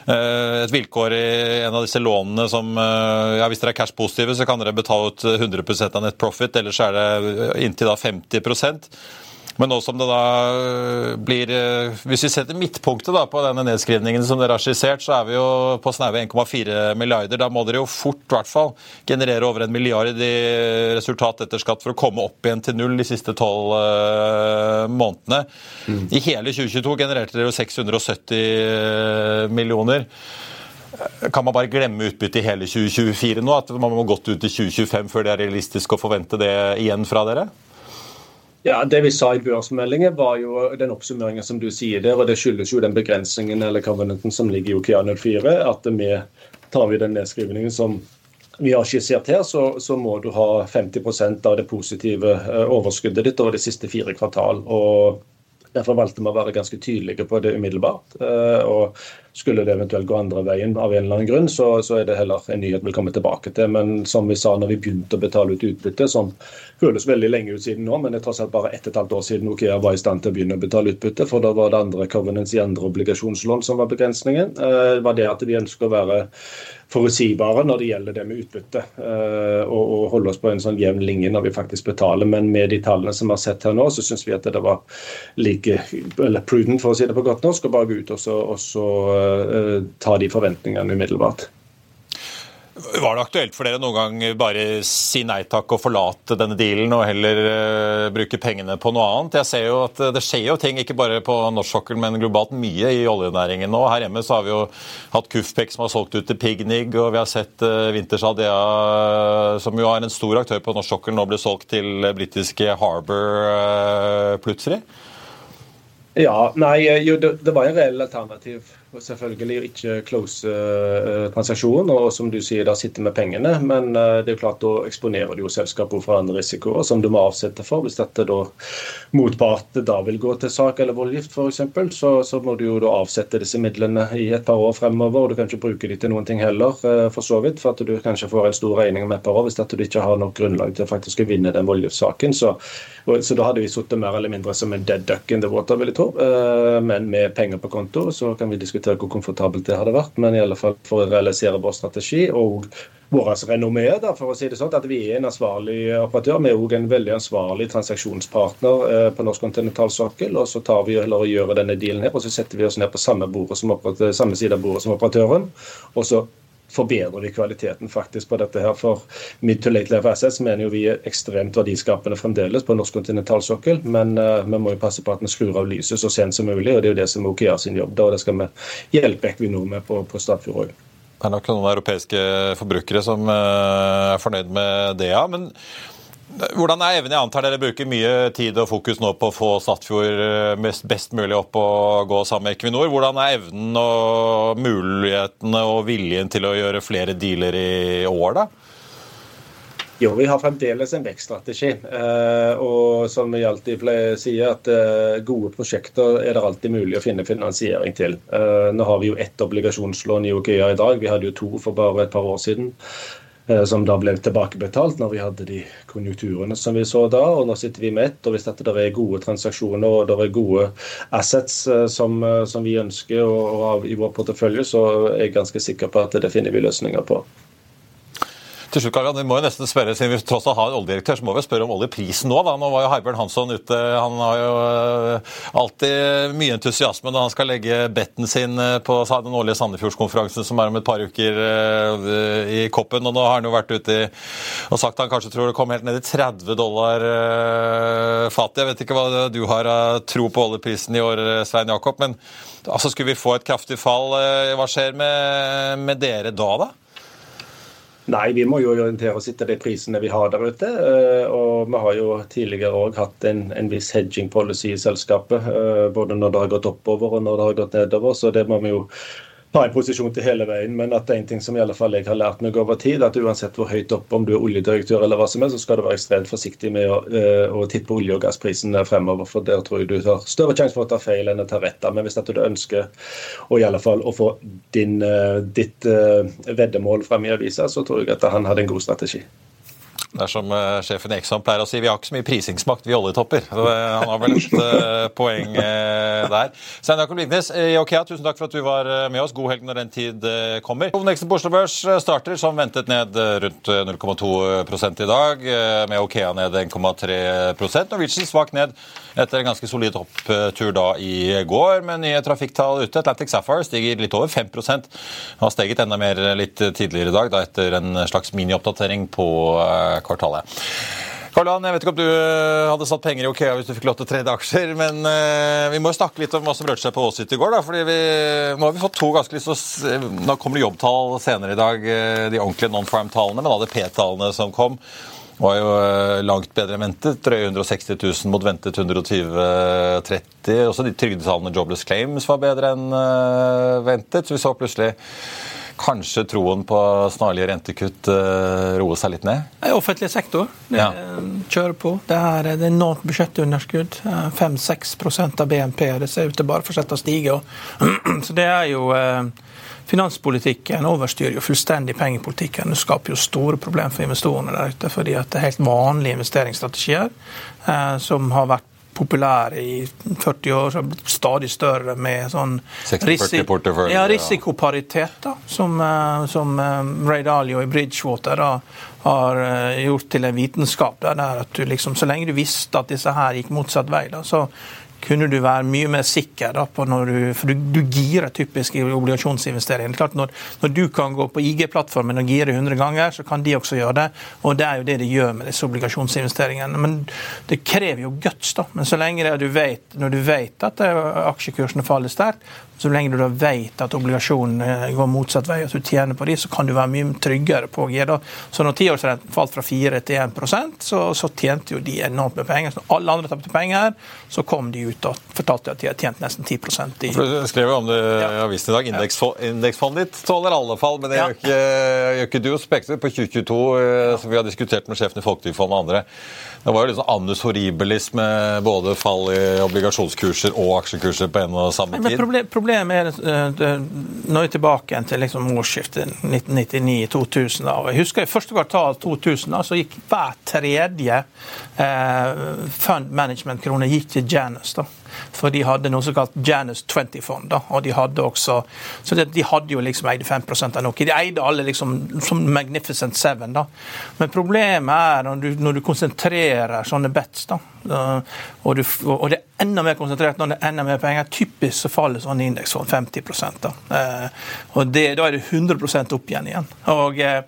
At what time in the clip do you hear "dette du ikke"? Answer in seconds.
139.61-140.05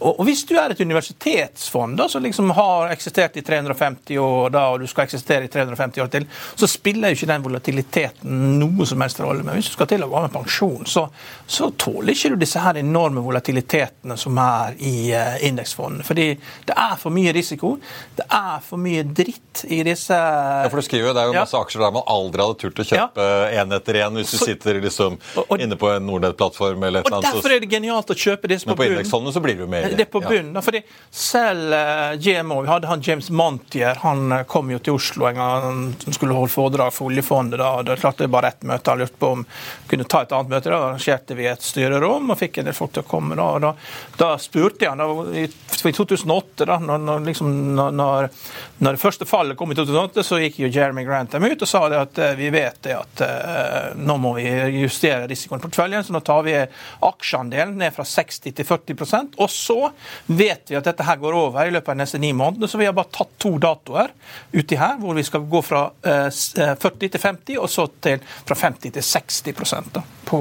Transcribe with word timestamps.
og, 0.00 0.22
hvis 0.24 0.44
du 0.48 0.54
er 0.58 0.70
et 0.72 0.80
universitetsfond 0.80 1.98
da, 1.98 2.08
som 2.08 2.22
liksom 2.22 2.50
har 2.56 2.92
eksistert 2.94 3.36
i 3.36 3.42
350 3.42 4.18
år, 4.18 4.50
da, 4.50 4.68
og 4.70 4.80
du 4.80 4.86
skal 4.86 5.04
eksistere 5.04 5.44
i 5.44 5.52
350 5.52 6.04
år 6.04 6.12
til, 6.12 6.28
så 6.54 6.68
spiller 6.70 6.99
jo 7.08 7.16
ikke 7.16 7.28
den 7.30 7.44
volatiliteten 7.44 8.40
noe 8.60 8.86
som 8.86 9.00
helst 9.00 9.20
rolle. 9.22 9.44
Men 9.46 9.56
hvis 9.56 9.70
du 9.70 9.76
skal 9.76 9.88
til 9.90 10.04
å 10.04 10.10
gå 10.10 10.20
med 10.24 10.32
pensjon, 10.34 10.84
så, 10.86 11.06
så 11.46 11.70
tåler 11.80 12.12
ikke 12.12 12.34
du 12.34 12.42
disse 12.42 12.60
her 12.60 12.76
enorme 12.80 13.22
volatilitetene 13.24 14.16
som 14.20 14.38
er 14.42 14.76
i 14.84 14.94
uh, 15.16 15.38
indeksfondene. 15.46 16.04
Fordi 16.06 16.26
det 16.68 16.76
er 16.76 16.96
for 17.00 17.14
mye 17.14 17.32
risiko, 17.36 17.74
det 18.18 18.26
er 18.26 18.60
for 18.64 18.82
mye 18.82 19.04
dritt 19.06 19.64
i 19.68 19.80
disse 19.86 20.14
Ja, 20.14 20.68
for 20.70 20.80
du 20.80 20.86
skriver 20.86 21.10
jo 21.10 21.14
det 21.16 21.24
er 21.24 21.32
jo 21.32 21.36
masse 21.38 21.56
ja. 21.56 21.64
aksjer 21.64 21.84
der 21.84 21.94
man 21.94 22.06
aldri 22.10 22.44
hadde 22.44 22.58
turt 22.60 22.82
å 22.82 22.86
kjøpe 22.86 23.26
én 23.50 23.58
ja. 23.58 23.80
etter 23.80 24.00
én 24.04 24.20
hvis 24.20 24.34
du 24.34 24.38
så, 24.38 24.50
sitter 24.52 24.80
liksom 24.84 25.16
og, 25.18 25.42
og, 25.46 25.56
inne 25.62 25.78
på 25.80 25.90
en 25.94 26.06
Nordnett-plattform 26.06 26.86
eller 26.86 27.02
et 27.02 27.08
eller 27.08 27.18
annet. 27.18 27.30
Og 27.30 27.40
derfor 27.40 27.56
er 27.56 27.64
det 27.64 27.70
genialt 27.72 28.12
å 28.12 28.16
kjøpe 28.16 28.50
disse 28.52 28.68
på 28.68 28.74
bunnen. 28.74 28.80
Men 28.80 28.96
på 28.96 29.00
indeksfondene 29.00 29.34
så 29.36 29.44
blir 29.44 29.58
du 29.58 29.66
mer 29.70 29.88
Det 29.90 30.06
er 30.06 30.12
på 30.12 30.22
bunnen. 30.24 30.52
Ja. 30.54 30.64
fordi 30.64 30.82
selv 31.10 31.74
uh, 31.74 31.80
eh, 31.80 32.16
GMO, 32.22 32.60
vi 32.64 32.72
hadde 32.72 32.90
han 32.90 33.04
James 33.04 33.30
Montier, 33.34 34.00
han 34.04 34.32
uh, 34.32 34.42
kom 34.50 34.70
jo 34.72 34.80
til 34.84 34.98
Oslo 35.00 35.28
en 35.30 35.40
gang 35.40 35.68
han 36.06 36.14
skulle 36.14 36.36
holde 36.36 36.52
foredrag 36.52 36.89
for 36.94 37.10
oljefondet. 37.10 37.58
da, 37.58 37.70
og 37.78 37.84
Det 37.84 37.96
er 38.24 38.32
bare 38.32 38.48
ett 38.48 38.62
møte. 38.62 38.90
Han 38.90 38.98
lurte 38.98 39.18
på 39.18 39.32
om 39.36 39.44
vi 39.44 39.90
kunne 39.94 40.04
ta 40.04 40.22
et 40.22 40.32
annet 40.32 40.50
møte. 40.50 40.70
Da 40.70 40.80
arrangerte 40.90 41.36
vi 41.38 41.46
et 41.50 41.62
styrerom 41.62 42.30
og 42.30 42.38
fikk 42.38 42.58
en 42.60 42.70
del 42.70 42.76
folk 42.76 42.94
til 42.96 43.04
å 43.04 43.10
komme. 43.10 43.38
Da, 43.38 43.48
og 43.56 43.64
da, 43.64 43.72
da 44.20 44.30
spurte 44.40 44.86
jeg 44.86 44.94
han, 44.94 45.34
i, 45.36 45.46
i 45.46 45.94
2008, 45.96 46.66
da 46.68 46.78
når, 46.82 47.02
når, 47.06 47.24
liksom, 47.30 47.52
når, 47.76 48.30
når 48.78 48.96
det 48.96 49.02
første 49.02 49.28
fallet 49.28 49.58
kom 49.58 49.72
i 49.72 49.78
2008, 49.78 50.24
så 50.26 50.40
gikk 50.42 50.60
jo 50.64 50.70
Jeremy 50.72 51.04
Grantham 51.08 51.46
ut 51.46 51.62
og 51.62 51.68
sa 51.70 51.84
det 51.90 52.00
at 52.00 52.20
uh, 52.20 52.30
vi 52.38 52.50
vet 52.54 52.80
det 52.86 52.96
at 52.96 53.24
uh, 53.24 53.98
nå 53.98 54.16
må 54.20 54.34
vi 54.38 54.46
justere 54.80 55.28
risikoen 55.30 55.60
i 55.60 55.66
porteføljen, 55.66 56.04
så 56.06 56.14
nå 56.14 56.22
tar 56.26 56.44
vi 56.46 56.56
aksjeandelen 57.06 57.78
ned 57.80 57.94
fra 57.96 58.06
60 58.06 58.56
til 58.56 58.66
40% 58.66 59.38
Og 59.40 59.50
så 59.52 59.78
vet 60.26 60.70
vi 60.70 60.78
at 60.78 60.86
dette 60.86 61.06
her 61.06 61.20
går 61.20 61.36
over 61.36 61.66
i 61.66 61.74
løpet 61.74 61.92
av 61.92 61.98
de 61.98 62.04
neste 62.04 62.20
ni 62.22 62.32
månedene, 62.36 62.68
så 62.70 62.80
vi 62.80 62.88
har 62.88 62.96
bare 62.96 63.12
tatt 63.14 63.32
to 63.40 63.54
datoer 63.62 64.12
uti 64.52 64.78
her, 64.78 64.96
hvor 65.00 65.16
vi 65.16 65.26
skal 65.26 65.46
gå 65.50 65.62
fra 65.64 65.86
uh, 65.90 66.28
eh, 66.28 66.74
40 66.82 67.08
til 67.14 67.24
50, 67.24 67.58
og 67.60 67.70
så 67.70 67.86
til, 68.02 68.22
fra 68.48 68.58
50 68.64 68.94
til 68.96 69.02
60 69.02 69.90
da, 69.94 70.04
på 70.28 70.40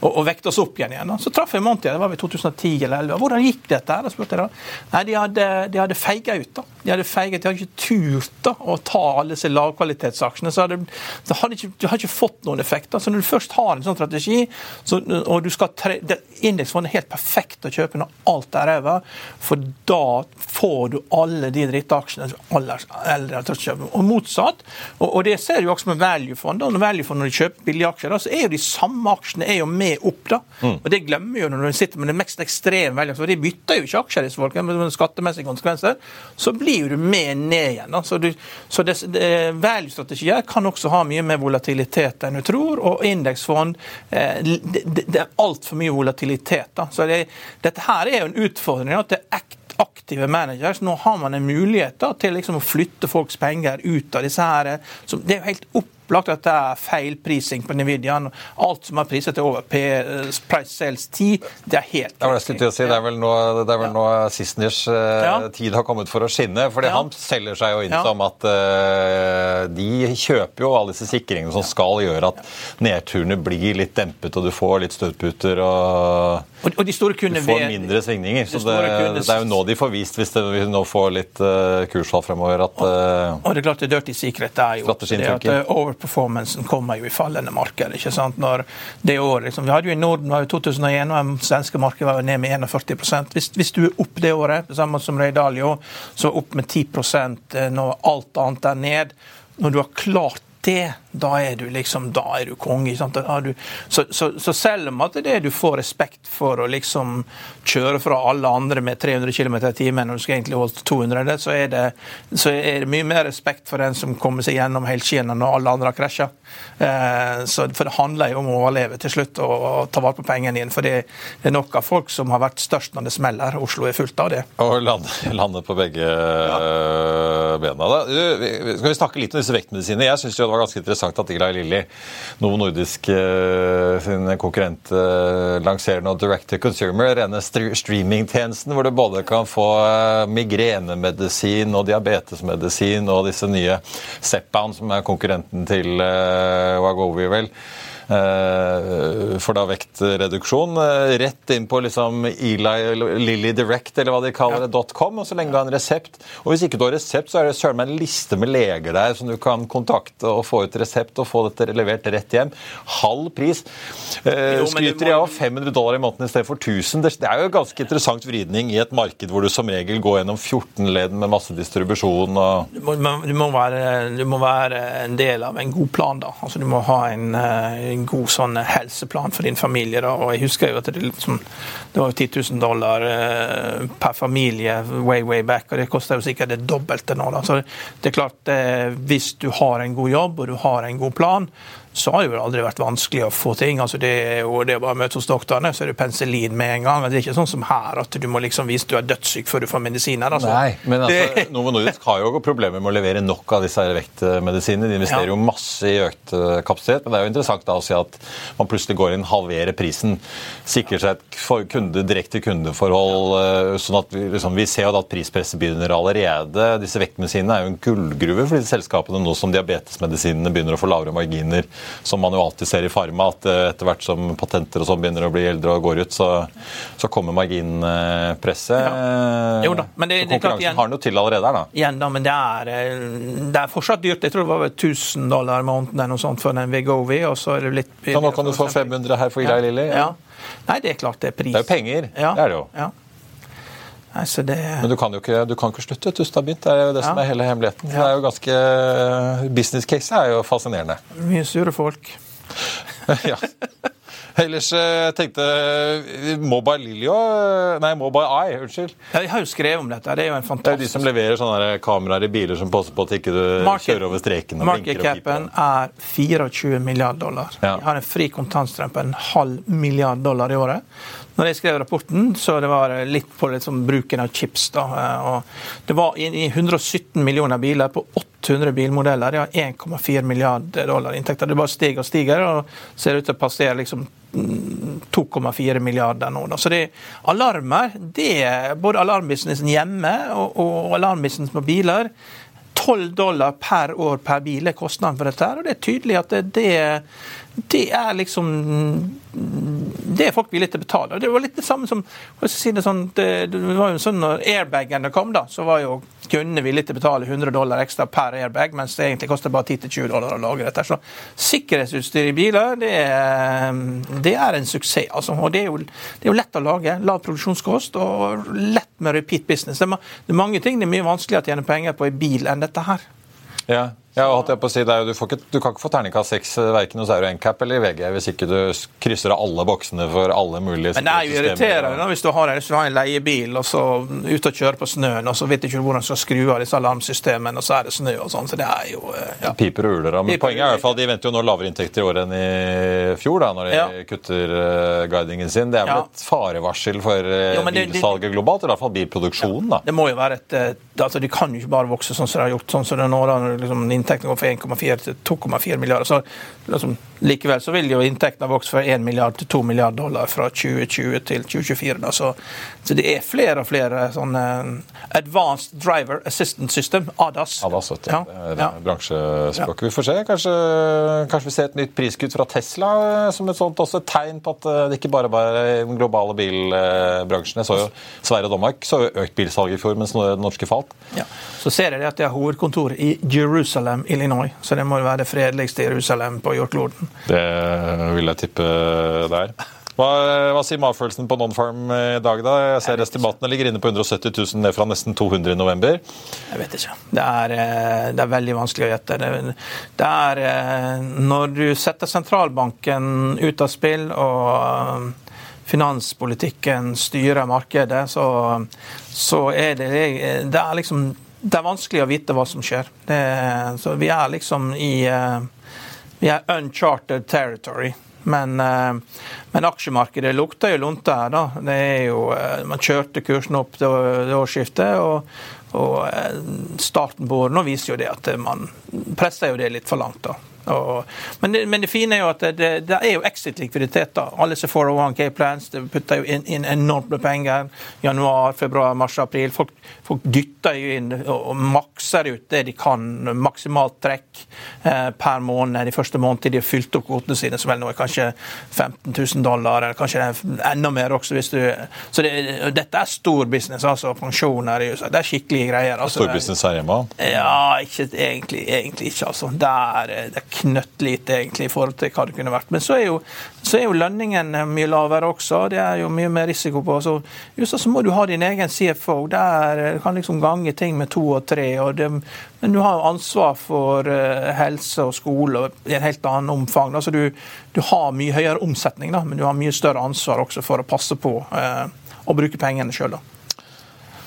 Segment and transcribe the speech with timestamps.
[0.00, 0.92] og, og vekte oss opp igjen.
[0.92, 1.12] igjen.
[1.22, 3.20] Så traff jeg Monty, det var i 2010 eller 2011.
[3.22, 3.96] Hvordan gikk dette?
[3.96, 4.12] her?
[4.12, 4.64] spurte jeg da.
[4.92, 6.50] Nei, De hadde, de hadde feiga ut.
[6.58, 6.64] da.
[6.86, 10.52] De hadde feiget, de hadde ikke turt da, å ta alle disse lavkvalitetsaksjene.
[10.54, 10.78] så hadde,
[11.26, 12.90] det hadde ikke, Du har ikke fått noen effekt.
[12.92, 13.00] da.
[13.02, 14.44] Så Når du først har en sånn strategi,
[14.84, 15.98] så, og du skal tre,
[16.46, 18.96] Indeksfondet er helt perfekt å kjøpe når alt er ræva,
[19.40, 23.42] for da får du alle de drittaksjene aller eldre
[23.88, 24.62] Og motsatt.
[24.98, 26.62] Og, og, det ser du også med valuefond.
[26.62, 29.60] Når valuefond når de kjøper billige aksjer, da, så er jo de samme aksjene er
[29.60, 30.22] jo med opp.
[30.30, 30.40] da.
[30.60, 30.76] Mm.
[30.76, 33.88] Og Det glemmer jo når du sitter med det mest ekstreme valget, de bytter jo
[33.88, 35.96] ikke aksjer, disse folkene, med skattemessige konsekvenser.
[36.36, 37.96] Så blir du med ned igjen.
[38.04, 38.32] Så, du,
[38.68, 43.78] så det, det, value-strategier kan også ha mye mer volatilitet enn du tror, og indeksfond
[44.10, 46.74] eh, det, det, er altfor mye volatilitet.
[46.74, 46.88] da.
[46.92, 47.24] Så det,
[47.64, 48.96] dette her er jo en utfordring.
[48.98, 49.44] at det er
[49.76, 50.80] aktive managers.
[50.80, 54.42] Nå har man en mulighet da, til liksom å flytte folks penger ut av disse
[54.42, 54.78] her.
[55.04, 58.16] Så det er jo helt opp opplagt at det er feil prising på Nvidia.
[58.62, 59.82] Alt som er priset til over P,
[60.48, 62.86] price sales 10, det er helt Det, si.
[62.86, 63.32] det er vel nå,
[63.66, 65.34] det er vel nå Sisners uh, ja.
[65.54, 66.68] tid har kommet for å skinne.
[66.72, 66.96] fordi ja.
[66.96, 68.02] Han selger seg jo inn ja.
[68.06, 72.42] som at uh, de kjøper jo alle disse sikringene som skal gjøre at
[72.84, 77.40] nedturene blir litt dempet, og du får litt støtputer og, og, og de store du
[77.42, 78.46] får mindre svingninger.
[78.48, 78.76] så det,
[79.18, 82.66] det, er jo nå de får vist, hvis vi nå får litt uh, kursfall fremover,
[82.66, 86.64] at og, og det er klart det dirty secret er jo det at over performancen
[86.64, 87.94] kommer jo i fallende marked.
[87.94, 88.36] ikke sant?
[88.38, 88.64] Når
[89.02, 92.06] det året, liksom, Vi hadde jo i Norden var jo 2001, og det svenske markedet
[92.06, 95.18] var jo ned med 41% hvis, hvis du er opp det året, det samme som
[95.18, 95.78] Røydalio,
[96.14, 96.86] så opp med 10
[97.54, 99.12] eh, når alt annet er ned.
[99.56, 102.94] Når du har klart det, da er du liksom, da er du konge.
[103.44, 103.52] Du,
[103.88, 107.22] så, så, så, selv om at det er du får respekt for å liksom
[107.66, 111.38] kjøre fra alle andre med 300 km i timen når du skal egentlig holde 200,
[111.42, 111.84] så er, det,
[112.34, 115.76] så er det mye mer respekt for den som kommer seg gjennom helskinnet når alle
[115.76, 116.28] andre har krasja.
[116.78, 120.26] Eh, for det handler jo om å overleve til slutt og, og ta vare på
[120.26, 120.72] pengene dine.
[120.74, 120.94] For det
[121.42, 123.58] er nok av folk som har vært størst når det smeller.
[123.62, 124.42] Oslo er fullt av det.
[124.62, 126.58] Og lande, lande på begge ja.
[127.62, 127.90] bena.
[127.92, 128.02] Da.
[128.76, 130.08] Skal vi snakke litt om disse vektmedisinene?
[130.10, 131.80] Jeg syns det var ganske interessant at Eli Lilly,
[132.42, 138.92] Novo Nordisk uh, sin konkurrent, uh, lanserer nå Direct to Consumer, rene streamingtjenesten, hvor du
[138.96, 143.80] både kan få uh, migrenemedisin og diabetesmedisin og disse nye
[144.20, 147.52] Zepbound, som er konkurrenten til Wagovi, vel.
[148.06, 150.76] Eh, for da vektreduksjon.
[150.78, 155.26] Eh, rett inn på liksom Eli, Lilly Direct, eller hva de kaller det, .com, og
[155.26, 156.20] så lenge du har en resept.
[156.44, 158.94] Og hvis ikke du har resept, så er det søren meg en liste med leger
[158.94, 162.52] der som du kan kontakte og få ut resept og få dette levert rett hjem.
[163.00, 163.64] Halv pris.
[164.22, 167.02] Eh, skryter de av 500 dollar i måneden i stedet for 1000?
[167.06, 170.20] Det er jo en ganske interessant vridning i et marked hvor du som regel går
[170.20, 173.82] gjennom 14 ledd med masse distribusjon og du må, du må, være,
[174.16, 176.32] du må være en del av en god plan, da.
[176.44, 177.34] Altså, du må ha en
[177.95, 180.02] en god sånn helseplan for din familie.
[180.04, 180.12] Da.
[180.12, 181.38] Og jeg husker jo at det, liksom,
[181.94, 186.26] det var 10 000 dollar eh, per familie way, way back, og det koster jo
[186.26, 187.30] sikkert det dobbelte nå.
[187.32, 187.42] Da.
[187.46, 191.00] Så det er klart, eh, hvis du har en god jobb og du har en
[191.00, 191.50] god plan,
[191.96, 193.78] så har det jo aldri vært vanskelig å få ting.
[193.80, 196.74] Altså det, er jo det å bare møte hos doktorene, så er det penicillin med
[196.74, 197.06] en gang.
[197.08, 199.64] Det er ikke sånn som her, at du må liksom vise du er dødssyk før
[199.64, 200.36] du får medisiner.
[200.36, 200.50] Altså.
[200.52, 204.90] Nei, men altså, Novo Nordisk har jo problemer med å levere nok av disse vektmedisinene.
[204.92, 205.32] De investerer ja.
[205.32, 207.06] jo masse i økt eh, kapasitet.
[207.06, 208.20] Men det er jo interessant da å si at
[208.60, 210.18] man plutselig går inn, halverer prisen,
[210.68, 211.40] sikrer seg et
[211.72, 213.36] kunde, direkte kundeforhold.
[213.40, 216.68] Eh, sånn at vi, liksom, vi ser jo at prispresset begynner allerede.
[216.84, 220.92] Disse vektmedisinene er jo en gullgruve for disse selskapene nå som diabetesmedisinene begynner å få
[220.92, 221.64] lavere marginer
[222.02, 225.02] som man jo alltid ser i Farma, at eh, etter hvert som patenter og sånn
[225.02, 226.28] begynner å bli eldre og går ut, så,
[226.96, 228.86] så kommer marginpresset.
[228.86, 229.62] Ja.
[229.66, 231.64] Jo da, men det, så konkurransen igjen, har noe til allerede her, da.
[231.80, 233.08] Igjen da, men det er, eh,
[233.54, 234.26] det er fortsatt dyrt.
[234.26, 237.56] Jeg tror det var 1000 dollar måneden eller noe sånt for den Vegovi, og så
[237.56, 239.88] er det litt Så nå kan du få 500 her for Eli Lilly?
[239.90, 240.06] Ja.
[240.06, 240.54] ja.
[240.68, 241.54] Nei, det er klart det er pris.
[241.54, 242.08] Det er jo penger.
[242.14, 242.32] Ja.
[242.36, 242.64] Det er det jo.
[242.76, 242.90] Ja.
[244.16, 244.56] Nei, det...
[244.80, 246.12] Men du kan jo ikke, du kan ikke slutte.
[246.14, 247.10] Det er jo det ja.
[247.10, 247.90] som er hele hemmeligheten.
[247.92, 247.96] Ja.
[247.98, 248.60] Det er jo ganske,
[249.58, 250.96] Business case er jo fascinerende.
[251.28, 252.08] Mye sure folk.
[253.30, 253.36] ja.
[254.36, 255.44] Ellers eh, tenkte
[256.38, 257.14] Mobile Lilio
[257.80, 258.92] Nei, Mobile Eye, unnskyld.
[259.14, 260.12] Jeg har jo skrevet om dette.
[260.16, 260.66] Det er jo en fantastisk...
[260.68, 263.42] Det er de som leverer sånne kameraer i biler som passer på at ikke du
[263.64, 264.60] market, kjører over streken.
[264.60, 267.56] og Market capen er 24 milliard dollar.
[267.62, 267.78] Ja.
[267.80, 270.84] De har en fri kontantstrøm på en halv milliard dollar i året.
[271.36, 274.70] Når jeg skrev rapporten, så det var litt på liksom bruken av chips.
[274.72, 274.84] da,
[275.20, 275.42] og
[275.84, 279.32] Det var i 117 millioner biler på 800 bilmodeller.
[279.32, 281.46] De har 1,4 milliarder dollar inntekter.
[281.46, 286.46] Det bare stiger og stiger, og ser ut til å passere liksom 2,4 milliarder nå.
[286.46, 286.56] Da.
[286.56, 286.88] Så det
[287.28, 292.12] alarmer, det er både alarmbusinessen hjemme og, og alarmbusinessen på biler
[292.76, 295.48] 12 dollar per år per bil er kostnaden for dette.
[295.48, 296.66] og Det er tydelig at det, det
[297.56, 298.50] er liksom
[300.16, 301.18] det er folk villige til å betale.
[301.20, 302.02] Det var litt det samme som
[302.48, 305.98] si det, sånn, det, det, var jo sånn når airbagene kom, da, så var jo
[306.30, 309.76] kundene villige til å betale 100 dollar ekstra per airbag, mens det egentlig koster bare
[309.76, 310.84] 10-20 dollar å lage dette.
[310.88, 310.98] Så
[311.48, 313.82] sikkerhetsutstyr i biler, det er,
[314.24, 315.10] det er en suksess.
[315.10, 316.96] Altså, og det er, jo, det er, jo, lett å lage.
[317.04, 319.82] Lav produksjonskost og lett med repeat business.
[319.82, 322.64] Det er, mange ting det er mye vanskeligere å tjene penger på i bil enn
[322.64, 323.04] dette her.
[323.66, 326.32] Ja, ja, holdt jeg på å si, jo, du, ikke, du, kan ikke få terningkast
[326.32, 328.56] seks eh, verken hos Euro NCAP eller i VG hvis ikke du
[329.04, 332.52] krysser av alle boksene for alle mulige Men det er jo irriterende hvis du har,
[332.56, 335.60] hvis du har en leiebil og så ut og kjører på snøen, og så vet
[335.60, 338.32] du ikke hvordan du skal skru av disse alarmsystemene, og så er det snø og
[338.32, 338.48] sånn.
[338.48, 339.52] Så det er jo eh, ja.
[339.58, 340.18] Piper og uler.
[340.22, 342.22] Men Piper poenget er i hvert fall de venter jo nå lavere inntekter i år
[342.22, 342.48] enn i
[343.20, 343.86] fjor, da, når de ja.
[344.08, 345.74] kutter uh, guidingen sin.
[345.74, 346.08] Det er vel ja.
[346.08, 349.70] et farevarsel for jo, det, bilsalget globalt, i hvert fall bilproduksjonen.
[349.76, 349.82] da.
[349.84, 350.58] Det må jo være et
[350.96, 353.06] altså De kan jo ikke bare vokse sånn som de har gjort, sånn som det
[353.12, 356.04] nå, da, når liksom, inntektene går fra 1,4 til 2,4 milliarder.
[356.04, 356.20] Så
[356.70, 360.48] liksom, likevel så vil jo inntektene vokse fra 1 milliard til 2 milliard dollar fra
[360.50, 361.98] 2020 til 2024.
[362.02, 362.12] Da.
[362.12, 362.32] Så,
[362.82, 364.42] så, det er flere og flere sånne
[365.16, 367.58] Advanced Driver Assistance System, ADAS.
[367.66, 368.10] ADAS, vet.
[368.12, 368.22] Ja.
[368.26, 369.86] Det er bransjespråket.
[369.86, 369.88] Ja.
[369.88, 370.16] Vi får se.
[370.28, 370.54] Kanskje,
[371.32, 374.42] kanskje, vi ser et nytt priskutt fra Tesla eh, som et sånt også et tegn
[374.44, 377.62] på at eh, det ikke bare bare er den globale bilbransjen.
[377.62, 377.88] Jeg så jo
[378.20, 380.92] Sverige og Danmark så jo økt bilsalget i fjor, mens det norske falt.
[381.16, 381.24] Ja.
[381.62, 384.52] Så ser jeg at det er hovedkontor i Jerusalem, Illinois.
[384.62, 387.05] Så det må jo være det fredeligste Jerusalem på jordkloden.
[387.28, 387.46] Det
[388.16, 388.68] vil jeg tippe
[389.30, 389.56] det er.
[389.96, 390.08] Hva,
[390.52, 392.54] hva, sier magefølelsen på Nonfarm i dag, da?
[392.74, 395.96] Jeg ser Estimatene ligger inne på 170 000 ned fra nesten 200 i november.
[396.50, 396.96] Jeg vet ikke.
[397.16, 399.16] Det er, eh, det er veldig vanskelig å gjette.
[399.22, 399.30] Det,
[399.96, 405.08] det, er eh, Når du setter sentralbanken ut av spill og eh,
[405.66, 408.26] finanspolitikken styrer markedet, så,
[409.08, 409.90] så er det,
[410.52, 411.08] det er liksom
[411.46, 412.88] det er vanskelig å vite hva som skjer.
[413.06, 413.18] Det,
[413.80, 415.06] så vi er liksom i
[416.18, 417.92] vi er uncharted territory.
[418.26, 418.94] Men, eh,
[419.52, 421.50] men, aksjemarkedet lukter jo lunte her, da.
[421.62, 423.86] Det er jo, eh, man kjørte kursen opp det,
[424.34, 425.28] årsskiftet, og,
[425.78, 426.40] og eh,
[426.82, 428.66] starten på året nå viser jo det at man
[429.14, 430.26] presser jo det litt for langt.
[430.26, 430.34] da.
[430.66, 431.04] Og,
[431.40, 434.14] men, det, men, det, fine er jo at det, det er jo exit-likviditet.
[434.18, 434.26] da.
[434.42, 437.68] Alle som får 401K-plans det putter jo inn, inn, enormt med penger.
[438.02, 439.54] Januar, februar, mars, april.
[439.54, 439.70] Folk,
[440.06, 443.02] folk dytter jo inn og, makser ut det de kan.
[443.34, 444.42] Maksimalt trekk
[444.86, 447.90] eh, per måned de første månedene de har fylt opp kvotene sine, som vel nå
[447.90, 451.34] er kanskje 15 000 dollar, eller kanskje er enda mer også.
[451.34, 451.58] hvis du...
[452.10, 452.32] Så det,
[452.76, 454.14] dette er stor business, altså.
[454.18, 455.10] Pensjoner i USA.
[455.12, 455.98] Det er skikkelige greier.
[455.98, 457.00] Altså, stor business her hjemme?
[457.18, 459.30] Ja, ikke, egentlig, egentlig ikke.
[459.32, 459.50] altså.
[459.52, 462.70] Det er, det er knøttlite egentlig i forhold til hva det kunne vært.
[462.74, 463.18] Men så er jo,
[463.62, 465.66] så er jo lønningen mye lavere også.
[465.72, 467.00] Det er jo mye mer risiko på.
[467.02, 467.18] Så
[467.58, 469.18] USA så må du ha din egen CFO.
[469.32, 471.64] Der du kan liksom gange ting med to og tre.
[471.80, 472.10] Og det,
[472.60, 476.92] men du har jo ansvar for uh, helse og skole i en helt annen omfang.
[476.94, 477.30] Altså du,
[477.72, 480.86] du, har mye høyere omsetning, da, men du har mye større ansvar også for å
[480.86, 481.86] passe på eh,
[482.28, 483.16] å bruke pengene sjøl.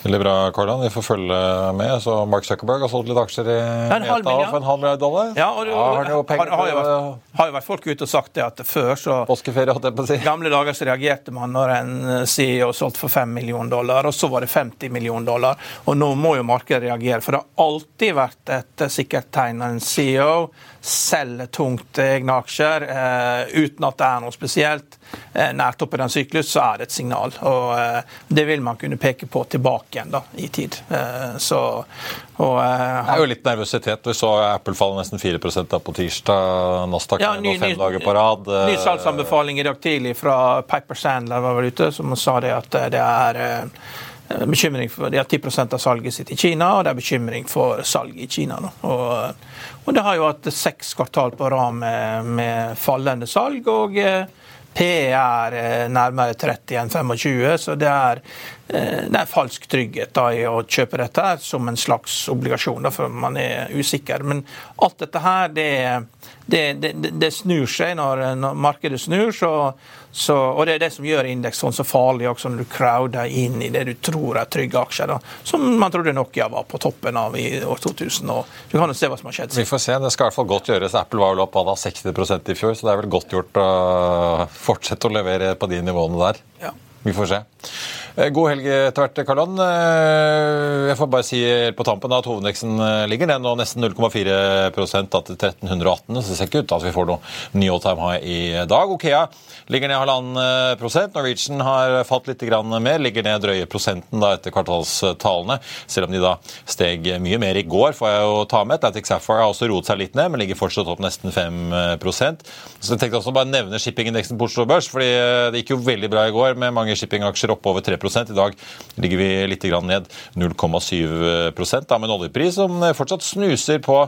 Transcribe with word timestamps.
Veldig 0.04 0.20
bra, 0.22 0.34
Karlan. 0.56 0.82
Vi 0.82 0.90
får 0.90 1.02
følge 1.04 1.38
med. 1.76 2.02
Så 2.02 2.14
Mark 2.26 2.46
Zuckerberg 2.48 2.86
har 2.86 2.92
solgt 2.92 3.10
litt 3.12 3.20
aksjer 3.20 3.50
i 3.52 3.58
Meta 3.92 4.20
for 4.22 4.60
en 4.62 4.68
halv 4.68 4.80
milliard 4.80 5.02
dollar. 5.02 5.34
Ja, 5.36 5.50
og, 5.52 5.68
ja, 5.68 5.76
har, 5.76 6.12
jo 6.14 6.22
har, 6.30 6.54
har, 6.54 6.70
jo 6.70 6.78
vært, 6.78 7.28
har 7.40 7.50
jo 7.50 7.56
vært 7.58 7.68
folk 7.68 7.88
ute 7.90 8.08
og 8.08 8.12
sagt 8.12 8.34
det 8.38 8.46
at 8.46 8.64
før 8.68 8.94
så 9.00 9.18
Påskeferie, 9.28 9.76
holdt 9.76 9.90
jeg 9.90 9.98
på 9.98 10.06
å 10.06 10.10
si. 10.10 10.20
gamle 10.24 10.52
dager 10.54 10.78
så 10.78 10.88
reagerte 10.88 11.36
man 11.36 11.52
når 11.56 11.74
en 11.76 11.94
eh, 12.16 12.24
CEO 12.30 12.72
solgte 12.76 13.04
for 13.04 13.12
5 13.12 13.36
millioner 13.42 13.74
dollar, 13.76 14.08
og 14.08 14.16
så 14.16 14.32
var 14.32 14.48
det 14.48 14.52
50 14.54 14.96
millioner 14.96 15.28
dollar. 15.28 15.60
Og 15.86 16.00
nå 16.00 16.14
må 16.16 16.38
jo 16.40 16.48
markedet 16.48 16.86
reagere, 16.88 17.20
for 17.26 17.36
det 17.36 17.44
har 17.44 17.68
alltid 17.68 18.18
vært 18.22 18.56
et 18.56 18.86
eh, 18.86 18.94
sikkert 19.00 19.32
tegn 19.36 19.64
av 19.66 19.76
en 19.76 19.84
CEO 19.84 20.34
selger 20.82 21.46
tungt 21.46 21.98
egne 21.98 22.34
aksjer 22.40 22.82
eh, 22.82 23.64
uten 23.64 23.86
at 23.88 23.98
det 24.00 24.08
er 24.08 24.24
noe 24.24 24.34
spesielt 24.34 24.98
eh, 25.34 25.52
nært 25.56 25.82
oppe 25.84 25.98
i 25.98 26.02
den 26.02 26.12
syklus, 26.14 26.52
så 26.54 26.64
er 26.64 26.80
det 26.80 26.90
et 26.90 26.96
signal. 26.96 27.34
Og 27.48 27.74
eh, 27.76 28.18
det 28.28 28.46
vil 28.48 28.64
man 28.64 28.80
kunne 28.80 29.00
peke 29.02 29.28
på 29.28 29.44
tilbake 29.52 29.98
igjen 29.98 30.14
da, 30.14 30.24
i 30.40 30.48
tid. 30.48 30.80
Eh, 30.90 31.38
så, 31.38 31.62
og, 32.38 32.56
eh, 32.64 32.86
det 33.04 33.16
er 33.16 33.24
jo 33.24 33.30
litt 33.34 33.48
nervøsitet. 33.48 34.08
Vi 34.08 34.18
så 34.18 34.34
Apple 34.48 34.76
falle 34.80 35.02
nesten 35.02 35.22
4 35.22 35.66
da 35.70 35.80
på 35.84 35.96
tirsdag. 35.98 36.88
Nasdaq 36.90 37.24
ja, 37.24 37.34
ny, 37.40 37.58
fem 37.60 37.74
ny, 37.74 37.80
dager 37.80 38.06
på 38.06 38.14
rad. 38.16 38.48
Ny 38.48 38.78
eh, 38.78 38.84
salgsanbefaling 38.84 39.60
i 39.60 39.68
dag 39.68 39.82
tidlig 39.84 40.16
fra 40.18 40.62
Piper 40.62 40.96
Sandler 40.96 41.44
var 41.44 41.60
vel 41.60 41.74
ute, 41.74 41.92
som 41.92 42.16
sa 42.16 42.40
det 42.44 42.56
at 42.56 42.80
det 42.94 43.04
er 43.04 43.44
bekymring 44.46 44.90
for, 44.90 45.10
De 45.10 45.18
har 45.18 45.24
10 45.24 45.74
av 45.74 45.78
salget 45.78 46.14
sitt 46.14 46.32
i 46.32 46.38
Kina, 46.38 46.74
og 46.78 46.84
det 46.86 46.92
er 46.94 47.00
bekymring 47.00 47.48
for 47.50 47.84
salg 47.84 48.18
i 48.18 48.28
Kina. 48.28 48.60
Og, 48.82 49.46
og, 49.86 49.94
det 49.96 50.04
har 50.06 50.20
jo 50.20 50.28
hatt 50.28 50.52
seks 50.54 50.94
kvartal 50.94 51.34
på 51.38 51.50
rad 51.50 51.80
med, 51.82 52.30
med, 52.40 52.78
fallende 52.78 53.28
salg. 53.28 53.68
og 53.68 53.98
PE 54.74 55.12
er 55.12 55.56
eh, 55.58 55.88
nærmere 55.92 56.36
30 56.38 56.78
enn 56.78 56.92
25, 56.94 57.58
så 57.58 57.76
det 57.80 57.90
er, 57.90 58.22
eh, 58.68 59.08
det 59.10 59.18
er 59.18 59.30
falsk 59.30 59.66
trygghet 59.68 60.14
da, 60.16 60.28
i 60.32 60.46
å 60.48 60.62
kjøpe 60.64 61.02
dette 61.02 61.26
her 61.26 61.42
som 61.44 61.68
en 61.68 61.80
slags 61.80 62.22
obligasjon, 62.32 62.86
da, 62.86 62.92
for 62.94 63.10
man 63.10 63.38
er 63.42 63.74
usikker. 63.74 64.24
Men 64.24 64.44
alt 64.86 65.00
dette 65.02 65.24
her, 65.24 65.50
det, 65.56 65.72
det, 66.46 66.94
det 66.94 67.32
snur 67.34 67.68
seg 67.70 67.98
når, 68.00 68.24
når 68.40 68.62
markedet 68.68 69.02
snur. 69.02 69.34
så 69.36 69.52
så, 70.20 70.36
og 70.36 70.66
Det 70.68 70.74
er 70.76 70.82
det 70.84 70.90
som 70.92 71.06
gjør 71.08 71.30
indeks 71.32 71.62
sånn 71.64 71.72
så 71.72 71.86
farlig 71.88 72.28
også, 72.28 72.50
når 72.52 72.66
du 72.66 72.72
crowder 72.74 73.30
inn 73.32 73.62
i 73.64 73.70
det 73.72 73.86
du 73.88 73.94
tror 74.04 74.42
er 74.42 74.50
trygge 74.52 74.76
aksjer. 74.82 75.14
Da. 75.14 75.16
Som 75.48 75.64
man 75.80 75.94
trodde 75.94 76.12
Nokia 76.12 76.50
var 76.52 76.66
på 76.68 76.80
toppen 76.84 77.16
av 77.16 77.38
i 77.40 77.46
år 77.64 77.80
2000. 77.86 78.34
og 78.34 78.50
Du 78.68 78.76
kan 78.76 78.92
jo 78.92 78.98
se 79.00 79.08
hva 79.08 79.16
som 79.16 79.30
har 79.32 79.38
skjedd. 79.38 79.56
Vi 79.56 79.68
får 79.70 79.84
se. 79.86 79.96
Det 80.04 80.12
skal 80.12 80.26
i 80.26 80.28
hvert 80.28 80.40
fall 80.42 80.50
godt 80.52 80.74
gjøres. 80.74 80.98
Apple 81.00 81.24
var 81.24 81.38
vel 81.38 81.46
opp 81.46 81.56
av 81.62 81.72
60 81.72 82.12
i 82.52 82.58
fjor, 82.60 82.76
så 82.76 82.90
det 82.90 82.92
er 82.92 83.02
vel 83.06 83.14
godt 83.16 83.38
gjort 83.38 83.62
å 83.64 83.70
fortsette 84.60 85.08
å 85.08 85.16
levere 85.16 85.54
på 85.56 85.72
de 85.72 85.80
nivåene 85.88 86.20
der. 86.26 86.44
Ja. 86.66 86.76
Vi 87.08 87.16
får 87.16 87.32
se. 87.32 87.40
Eh, 88.20 88.28
god 88.36 88.50
helg 88.52 88.66
etter 88.68 89.06
hvert, 89.06 89.20
Karl-Ann. 89.24 89.60
Eh, 89.64 90.90
jeg 90.90 90.98
får 91.00 91.08
bare 91.14 91.24
si 91.24 91.40
på 91.72 91.86
tampen 91.88 92.12
at 92.12 92.26
hovedindeksen 92.28 92.82
eh, 92.84 93.04
ligger 93.08 93.30
ned 93.30 93.46
nå 93.46 93.54
nesten 93.56 93.86
0,4 93.86 94.10
til 94.76 95.38
1318. 95.38 96.20
Så 96.20 96.34
det 96.34 96.36
ser 96.36 96.50
ikke 96.50 96.64
ut 96.66 96.68
til 96.68 96.76
at 96.76 96.84
vi 96.84 96.92
får 96.98 97.08
noe 97.08 97.22
ny 97.56 97.70
all 97.72 97.80
time 97.84 98.04
high 98.04 98.26
i 98.28 98.40
dag. 98.68 98.92
Okea 98.92 99.22
ligger 99.72 99.92
ned 99.92 100.02
halvannen 100.02 100.80
prosent. 100.82 101.16
Norwegian 101.16 101.64
har 101.64 102.02
falt 102.10 102.28
litt 102.28 102.44
mer, 102.44 103.00
ligger 103.00 103.24
ned 103.24 103.44
drøye 103.46 103.70
prosenten 103.70 104.20
da 104.20 104.34
etter 104.36 104.52
kvartalstallene. 104.52 105.60
Selv 105.88 106.10
om 106.10 106.16
de 106.16 106.24
da 106.24 106.36
steg 106.66 107.08
mye 107.24 107.40
mer 107.40 107.56
i 107.56 107.64
går, 107.64 107.96
får 107.96 108.12
jeg 108.12 108.26
jo 108.26 108.44
ta 108.52 108.66
med. 108.66 108.82
Atlantic 108.82 109.08
Sapphire 109.08 109.46
har 109.46 109.54
også 109.54 109.70
roet 109.72 109.88
seg 109.88 110.02
litt 110.02 110.18
ned, 110.20 110.32
men 110.34 110.44
ligger 110.44 110.60
fortsatt 110.60 110.90
opp 110.92 111.00
nesten 111.04 111.32
5% 111.32 112.44
Så 112.82 112.96
jeg 112.96 113.00
tenkte 113.00 113.22
også 113.22 113.36
bare 113.36 113.48
nevne 113.48 113.80
shippingindeksen 113.80 114.40
på 114.40 114.50
Oslo 114.50 114.66
Børs, 114.68 114.90
fordi 114.92 115.08
det 115.54 115.64
gikk 115.64 115.76
jo 115.78 115.82
veldig 115.86 116.12
bra 116.12 116.26
i 116.28 116.36
går 116.36 116.60
med 116.60 116.76
mange 116.76 116.98
shippingaksjer 117.00 117.54
opp 117.54 117.70
over 117.70 117.86
3 117.86 118.00
I 118.16 118.38
dag 118.38 118.58
ligger 118.98 119.22
vi 119.22 119.30
litt 119.52 119.68
ned 119.86 120.10
0,7 120.36 121.54
da, 121.54 121.98
med 122.00 122.10
en 122.10 122.16
oljepris 122.18 122.58
som 122.58 122.82
fortsatt 122.98 123.26
snuser 123.26 123.80
på 123.84 124.02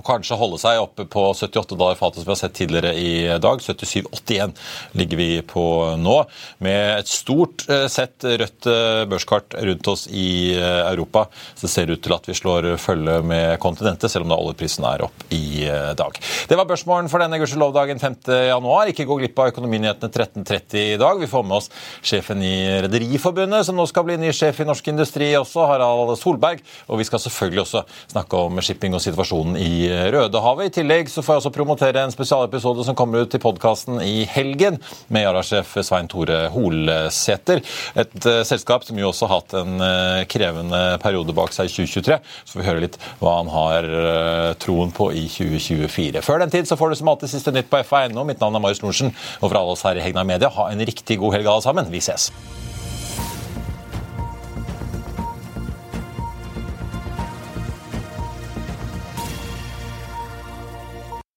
og 0.00 0.06
kanskje 0.06 0.38
holde 0.40 0.58
seg 0.60 0.80
oppe 0.80 1.04
på 1.10 1.26
78 1.34 1.76
dollar 1.76 1.98
fatet 1.98 2.22
som 2.22 2.28
vi 2.28 2.32
har 2.32 2.40
sett 2.40 2.56
tidligere 2.56 2.94
i 2.96 3.12
dag. 3.42 3.60
77,81 3.60 4.54
ligger 4.96 5.20
vi 5.20 5.28
på 5.46 5.64
nå, 6.00 6.16
med 6.64 7.00
et 7.02 7.10
stort 7.10 7.66
eh, 7.68 7.86
sett 7.92 8.24
rødt 8.24 8.68
eh, 8.70 9.04
børskart 9.10 9.56
rundt 9.60 9.90
oss 9.92 10.06
i 10.08 10.56
eh, 10.56 10.80
Europa. 10.88 11.26
Så 11.54 11.66
det 11.66 11.72
ser 11.74 11.92
ut 11.92 12.02
til 12.04 12.16
at 12.16 12.28
vi 12.28 12.36
slår 12.36 12.70
følge 12.80 13.18
med 13.26 13.58
kontinentet, 13.62 14.10
selv 14.12 14.26
om 14.26 14.32
da 14.32 14.40
oljeprisen 14.40 14.86
er 14.88 15.04
opp 15.04 15.26
i 15.34 15.68
dag. 15.96 16.16
Det 16.48 16.56
var 16.56 16.68
børsmålen 16.68 17.10
for 17.12 17.22
denne 17.22 17.38
gudskjelov-dagen 17.40 18.00
5.1. 18.00 18.92
Ikke 18.94 19.06
gå 19.08 19.20
glipp 19.20 19.42
av 19.42 19.52
Økonominyhetene 19.52 20.10
13.30 20.10 20.94
i 20.94 20.98
dag. 21.00 21.20
Vi 21.20 21.28
får 21.30 21.44
med 21.46 21.58
oss 21.58 21.68
sjefen 22.00 22.40
i 22.46 22.54
Rederiforbundet, 22.86 23.66
som 23.68 23.76
nå 23.76 23.84
skal 23.90 24.06
bli 24.08 24.16
ny 24.20 24.32
sjef 24.36 24.62
i 24.62 24.68
Norsk 24.68 24.88
Industri 24.92 25.32
også, 25.38 25.66
Harald 25.68 26.16
Solberg. 26.20 26.64
Og 26.88 27.02
vi 27.02 27.08
skal 27.08 27.22
selvfølgelig 27.26 27.64
også 27.66 27.84
snakke 28.14 28.40
om 28.48 28.62
shipping 28.64 28.96
og 28.96 29.04
situasjonen 29.04 29.58
i 29.60 29.89
Rødehavet. 30.14 30.70
I 30.70 30.74
tillegg 30.80 31.10
så 31.12 31.22
får 31.24 31.36
jeg 31.36 31.42
også 31.42 31.52
promotere 31.54 32.04
en 32.04 32.14
spesialepisode 32.14 32.84
som 32.86 32.96
kommer 32.98 33.24
ut 33.24 33.32
til 33.32 33.42
podkasten 33.42 34.00
i 34.04 34.24
helgen, 34.28 34.78
med 35.08 35.26
Yara-sjef 35.26 35.76
Svein 35.86 36.08
Tore 36.10 36.46
Holsæter. 36.54 37.62
Et 38.00 38.28
uh, 38.28 38.40
selskap 38.46 38.86
som 38.86 38.98
jo 39.00 39.10
også 39.10 39.28
har 39.28 39.42
hatt 39.42 39.56
en 39.60 39.82
uh, 39.82 40.22
krevende 40.30 40.80
periode 41.02 41.34
bak 41.36 41.54
seg 41.56 41.70
i 41.70 41.74
2023. 41.74 42.20
Så 42.44 42.54
får 42.54 42.62
vi 42.62 42.68
høre 42.70 42.86
litt 42.86 42.98
hva 43.20 43.36
han 43.40 43.52
har 43.52 43.90
uh, 43.90 44.50
troen 44.62 44.94
på 44.94 45.10
i 45.16 45.26
2024. 45.30 46.24
Før 46.26 46.44
den 46.44 46.54
tid 46.54 46.70
så 46.70 46.78
får 46.80 46.92
du 46.92 47.00
som 47.00 47.12
alltid 47.12 47.34
siste 47.34 47.54
nytt 47.56 47.70
på 47.72 47.82
FA.no. 47.86 48.26
Mitt 48.28 48.42
navn 48.42 48.58
er 48.58 48.64
Marius 48.64 48.84
Lorentzen, 48.84 49.14
og 49.40 49.48
for 49.48 49.60
alle 49.60 49.76
oss 49.76 49.86
her 49.88 49.98
i 49.98 50.04
Hegna 50.04 50.26
Media, 50.26 50.52
ha 50.56 50.70
en 50.70 50.86
riktig 50.86 51.20
god 51.22 51.38
helg 51.38 51.50
alle 51.50 51.66
sammen. 51.66 51.90
Vi 51.92 52.04
ses. 52.04 52.30